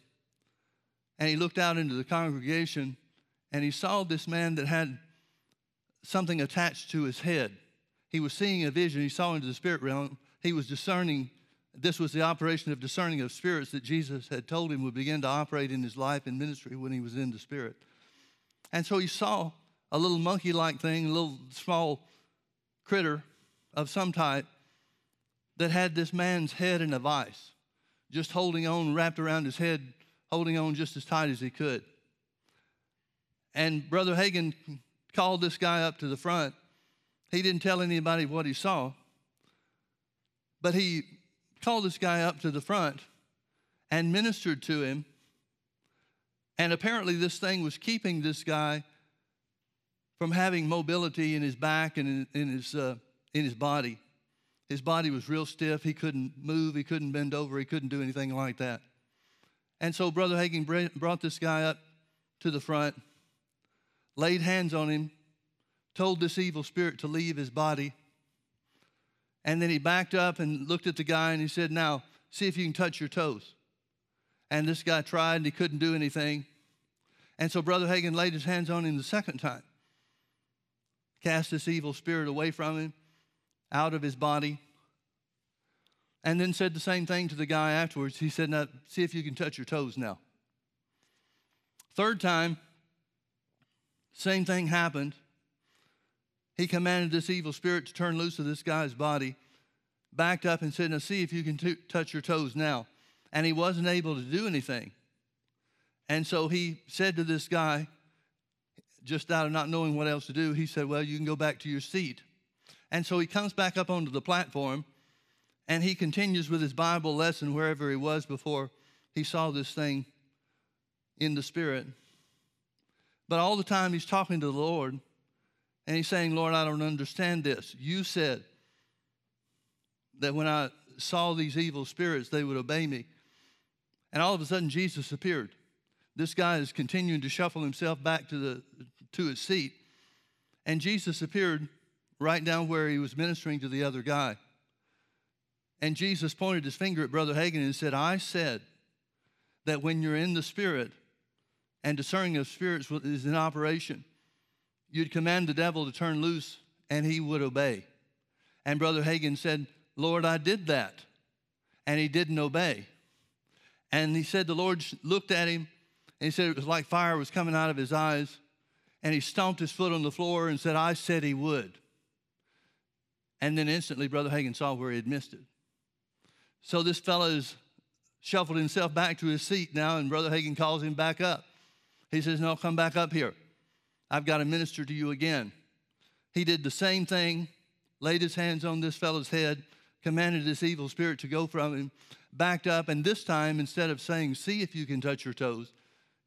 [1.20, 2.98] And he looked out into the congregation
[3.52, 4.98] and he saw this man that had
[6.04, 7.56] something attached to his head.
[8.10, 9.02] He was seeing a vision.
[9.02, 10.18] He saw into the spirit realm.
[10.42, 11.30] He was discerning.
[11.78, 15.22] This was the operation of discerning of spirits that Jesus had told him would begin
[15.22, 17.76] to operate in his life and ministry when he was in the spirit.
[18.72, 19.52] And so he saw
[19.92, 22.02] a little monkey like thing, a little small
[22.84, 23.24] critter
[23.74, 24.46] of some type
[25.58, 27.52] that had this man's head in a vice,
[28.12, 29.94] just holding on, wrapped around his head,
[30.32, 31.84] holding on just as tight as he could.
[33.54, 34.54] And Brother Hagin
[35.14, 36.54] called this guy up to the front.
[37.32, 38.92] He didn't tell anybody what he saw,
[40.62, 41.04] but he
[41.66, 43.02] called this guy up to the front
[43.90, 45.04] and ministered to him.
[46.60, 48.84] And apparently, this thing was keeping this guy
[50.20, 52.96] from having mobility in his back and in, in his, uh,
[53.34, 53.98] in his body.
[54.70, 55.82] His body was real stiff.
[55.82, 56.76] He couldn't move.
[56.76, 57.58] He couldn't bend over.
[57.58, 58.82] He couldn't do anything like that.
[59.82, 60.66] And so Brother Hagin
[60.96, 61.80] brought this guy up
[62.42, 62.96] to the front,
[64.16, 65.10] laid hands on him,
[65.96, 67.94] told this evil spirit to leave his body.
[69.46, 72.48] And then he backed up and looked at the guy and he said, Now, see
[72.48, 73.54] if you can touch your toes.
[74.52, 76.46] And this guy tried and he couldn't do anything.
[77.38, 79.64] And so Brother Hagin laid his hands on him the second time
[81.24, 82.94] cast this evil spirit away from him,
[83.72, 84.60] out of his body.
[86.24, 88.18] And then said the same thing to the guy afterwards.
[88.18, 90.20] He said, Now, see if you can touch your toes now.
[91.96, 92.58] Third time,
[94.14, 95.16] same thing happened.
[96.56, 99.36] He commanded this evil spirit to turn loose of this guy's body,
[100.14, 102.88] backed up and said, Now, see if you can t- touch your toes now.
[103.34, 104.92] And he wasn't able to do anything.
[106.08, 107.88] And so he said to this guy,
[109.04, 111.36] just out of not knowing what else to do, he said, Well, you can go
[111.36, 112.22] back to your seat.
[112.92, 114.86] And so he comes back up onto the platform
[115.68, 118.72] and he continues with his Bible lesson wherever he was before
[119.14, 120.06] he saw this thing
[121.18, 121.88] in the Spirit.
[123.28, 125.00] But all the time he's talking to the Lord
[125.88, 127.76] and he's saying, Lord, I don't understand this.
[127.80, 128.44] You said
[130.20, 133.06] that when I saw these evil spirits, they would obey me.
[134.12, 135.50] And all of a sudden, Jesus appeared.
[136.16, 138.64] This guy is continuing to shuffle himself back to the
[139.14, 139.74] to his seat.
[140.66, 141.68] And Jesus appeared
[142.20, 144.38] right down where he was ministering to the other guy.
[145.82, 148.62] And Jesus pointed his finger at Brother Hagin and said, I said
[149.66, 150.92] that when you're in the Spirit
[151.84, 154.04] and discerning of spirits is in operation,
[154.96, 156.58] you'd command the devil to turn loose
[156.90, 157.84] and he would obey.
[158.66, 161.04] And Brother Hagin said, Lord, I did that.
[161.86, 162.86] And he didn't obey.
[163.92, 165.68] And he said, the Lord looked at him
[166.20, 168.38] and he said it was like fire was coming out of his eyes
[169.04, 171.74] and he stomped his foot on the floor and said, I said he would.
[173.42, 175.42] And then instantly, Brother Hagin saw where he had missed it.
[176.62, 177.56] So this fellow has
[178.22, 181.44] shuffled himself back to his seat now, and Brother Hagin calls him back up.
[182.10, 183.36] He says, No, come back up here.
[184.16, 185.52] I've got to minister to you again.
[186.34, 187.48] He did the same thing,
[188.00, 189.64] laid his hands on this fellow's head,
[190.04, 191.92] commanded this evil spirit to go from him,
[192.32, 195.72] backed up, and this time, instead of saying, See if you can touch your toes,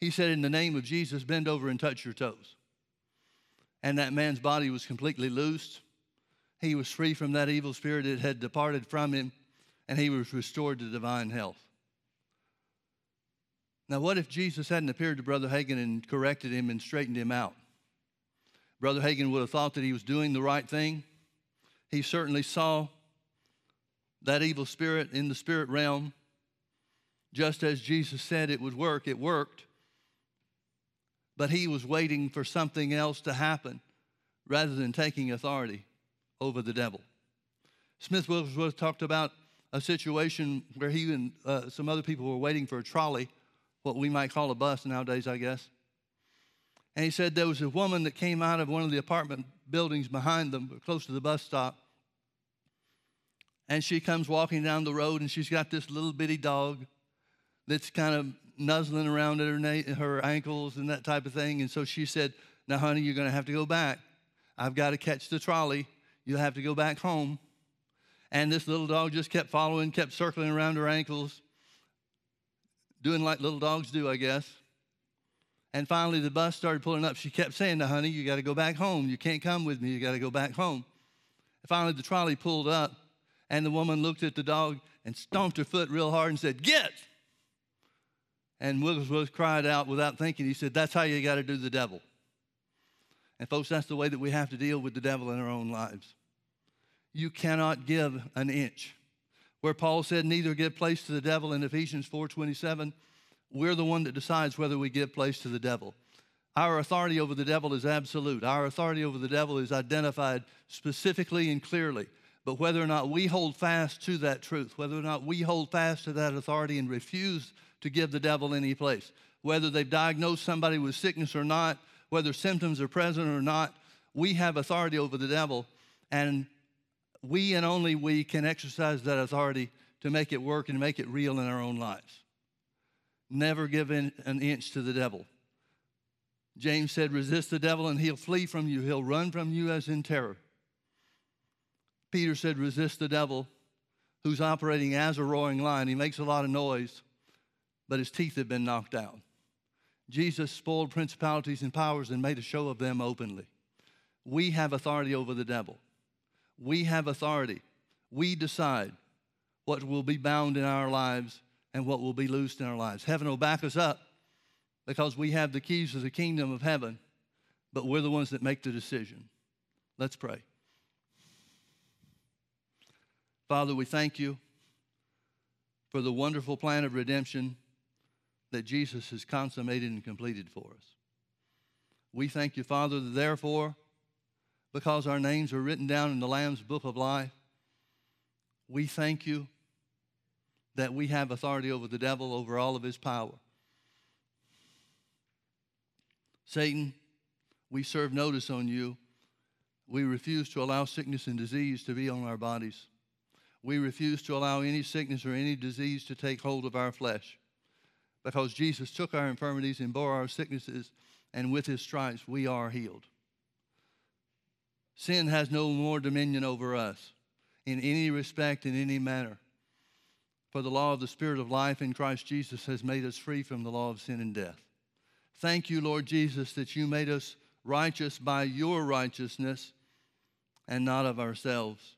[0.01, 2.57] he said, In the name of Jesus, bend over and touch your toes
[3.83, 5.81] and that man's body was completely loosed.
[6.61, 9.33] He was free from that evil spirit that had departed from him,
[9.89, 11.59] and he was restored to divine health.
[13.89, 17.33] Now, what if Jesus hadn't appeared to Brother Hagin and corrected him and straightened him
[17.33, 17.55] out?
[18.81, 21.03] Brother Hagin would have thought that he was doing the right thing.
[21.91, 22.89] He certainly saw
[24.23, 26.13] that evil spirit in the spirit realm.
[27.33, 29.65] Just as Jesus said it would work, it worked.
[31.37, 33.81] But he was waiting for something else to happen
[34.47, 35.85] rather than taking authority
[36.41, 37.01] over the devil.
[37.99, 39.33] Smith Wigglesworth talked about
[39.73, 43.29] a situation where he and uh, some other people were waiting for a trolley,
[43.83, 45.69] what we might call a bus nowadays, I guess.
[46.99, 49.47] And he said there was a woman that came out of one of the apartment
[49.71, 51.79] buildings behind them, close to the bus stop.
[53.69, 56.85] And she comes walking down the road, and she's got this little bitty dog
[57.69, 58.27] that's kind of
[58.57, 61.61] nuzzling around at her, na- her ankles and that type of thing.
[61.61, 62.35] And so she said,
[62.67, 64.01] Now, honey, you're going to have to go back.
[64.59, 65.87] I've got to catch the trolley.
[66.25, 67.39] You'll have to go back home.
[68.33, 71.43] And this little dog just kept following, kept circling around her ankles,
[73.05, 74.58] doing like little dogs do, I guess.
[75.75, 77.17] And finally, the bus started pulling up.
[77.17, 79.09] She kept saying to honey, You got to go back home.
[79.09, 79.91] You can't come with me.
[79.91, 80.85] You got to go back home.
[81.63, 82.93] And finally, the trolley pulled up,
[83.51, 86.63] and the woman looked at the dog and stomped her foot real hard and said,
[86.63, 86.93] Get!
[88.61, 90.47] And Wigglesworth cried out without thinking.
[90.47, 92.01] He said, That's how you got to do the devil.
[93.39, 95.49] And, folks, that's the way that we have to deal with the devil in our
[95.49, 96.15] own lives.
[97.13, 98.97] You cannot give an inch.
[99.61, 102.93] Where Paul said, Neither give place to the devil in Ephesians 4:27,
[103.53, 105.95] we're the one that decides whether we give place to the devil.
[106.57, 108.43] Our authority over the devil is absolute.
[108.43, 112.07] Our authority over the devil is identified specifically and clearly.
[112.45, 115.71] But whether or not we hold fast to that truth, whether or not we hold
[115.71, 117.53] fast to that authority and refuse
[117.83, 119.13] to give the devil any place,
[119.43, 123.75] whether they've diagnosed somebody with sickness or not, whether symptoms are present or not,
[124.15, 125.67] we have authority over the devil,
[126.11, 126.47] and
[127.23, 129.71] we and only we can exercise that authority
[130.01, 132.21] to make it work and make it real in our own lives.
[133.31, 135.27] Never give in an inch to the devil.
[136.57, 138.81] James said, Resist the devil and he'll flee from you.
[138.81, 140.37] He'll run from you as in terror.
[142.11, 143.47] Peter said, Resist the devil
[144.25, 145.89] who's operating as a roaring lion.
[145.89, 147.03] He makes a lot of noise,
[147.89, 149.19] but his teeth have been knocked out.
[150.11, 153.47] Jesus spoiled principalities and powers and made a show of them openly.
[154.25, 155.79] We have authority over the devil.
[156.59, 157.63] We have authority.
[158.11, 158.93] We decide
[159.65, 161.41] what will be bound in our lives
[161.75, 163.05] and what will be loosed in our lives.
[163.05, 164.01] Heaven will back us up
[164.87, 166.99] because we have the keys to the kingdom of heaven,
[167.73, 169.29] but we're the ones that make the decision.
[169.99, 170.43] Let's pray.
[173.49, 174.39] Father, we thank you
[175.89, 177.57] for the wonderful plan of redemption
[178.51, 180.85] that Jesus has consummated and completed for us.
[182.13, 183.77] We thank you, Father, therefore,
[184.73, 187.35] because our names are written down in the Lamb's book of life,
[188.69, 189.47] we thank you
[190.79, 193.33] that we have authority over the devil, over all of his power.
[196.45, 196.95] Satan,
[197.69, 198.97] we serve notice on you.
[199.89, 202.87] We refuse to allow sickness and disease to be on our bodies.
[203.65, 207.41] We refuse to allow any sickness or any disease to take hold of our flesh
[208.23, 210.93] because Jesus took our infirmities and bore our sicknesses,
[211.35, 213.03] and with his stripes we are healed.
[214.95, 217.15] Sin has no more dominion over us
[217.67, 219.39] in any respect, in any manner.
[220.51, 223.43] For the law of the Spirit of life in Christ Jesus has made us free
[223.43, 224.61] from the law of sin and death.
[225.41, 229.73] Thank you, Lord Jesus, that you made us righteous by your righteousness
[230.67, 231.97] and not of ourselves.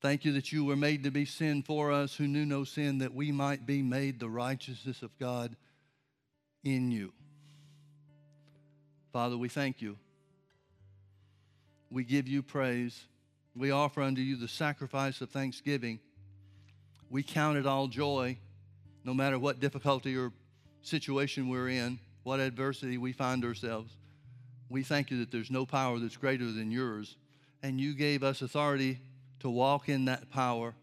[0.00, 2.98] Thank you that you were made to be sin for us who knew no sin,
[2.98, 5.54] that we might be made the righteousness of God
[6.64, 7.12] in you.
[9.12, 9.96] Father, we thank you.
[11.90, 13.04] We give you praise.
[13.54, 16.00] We offer unto you the sacrifice of thanksgiving.
[17.12, 18.38] We count it all joy,
[19.04, 20.32] no matter what difficulty or
[20.80, 23.94] situation we're in, what adversity we find ourselves.
[24.70, 27.18] We thank you that there's no power that's greater than yours.
[27.62, 28.98] And you gave us authority
[29.40, 30.74] to walk in that power,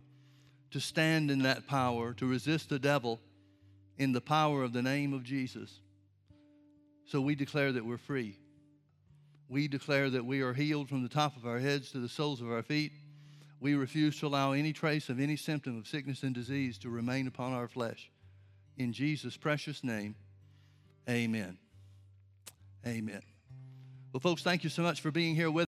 [0.70, 3.20] to stand in that power, to resist the devil
[3.98, 5.80] in the power of the name of Jesus.
[7.06, 8.38] So we declare that we're free.
[9.48, 12.40] We declare that we are healed from the top of our heads to the soles
[12.40, 12.92] of our feet.
[13.60, 17.28] We refuse to allow any trace of any symptom of sickness and disease to remain
[17.28, 18.10] upon our flesh.
[18.78, 20.16] In Jesus' precious name,
[21.10, 21.58] amen.
[22.88, 23.22] Amen.
[24.14, 25.58] Well, folks, thank you so much for being here with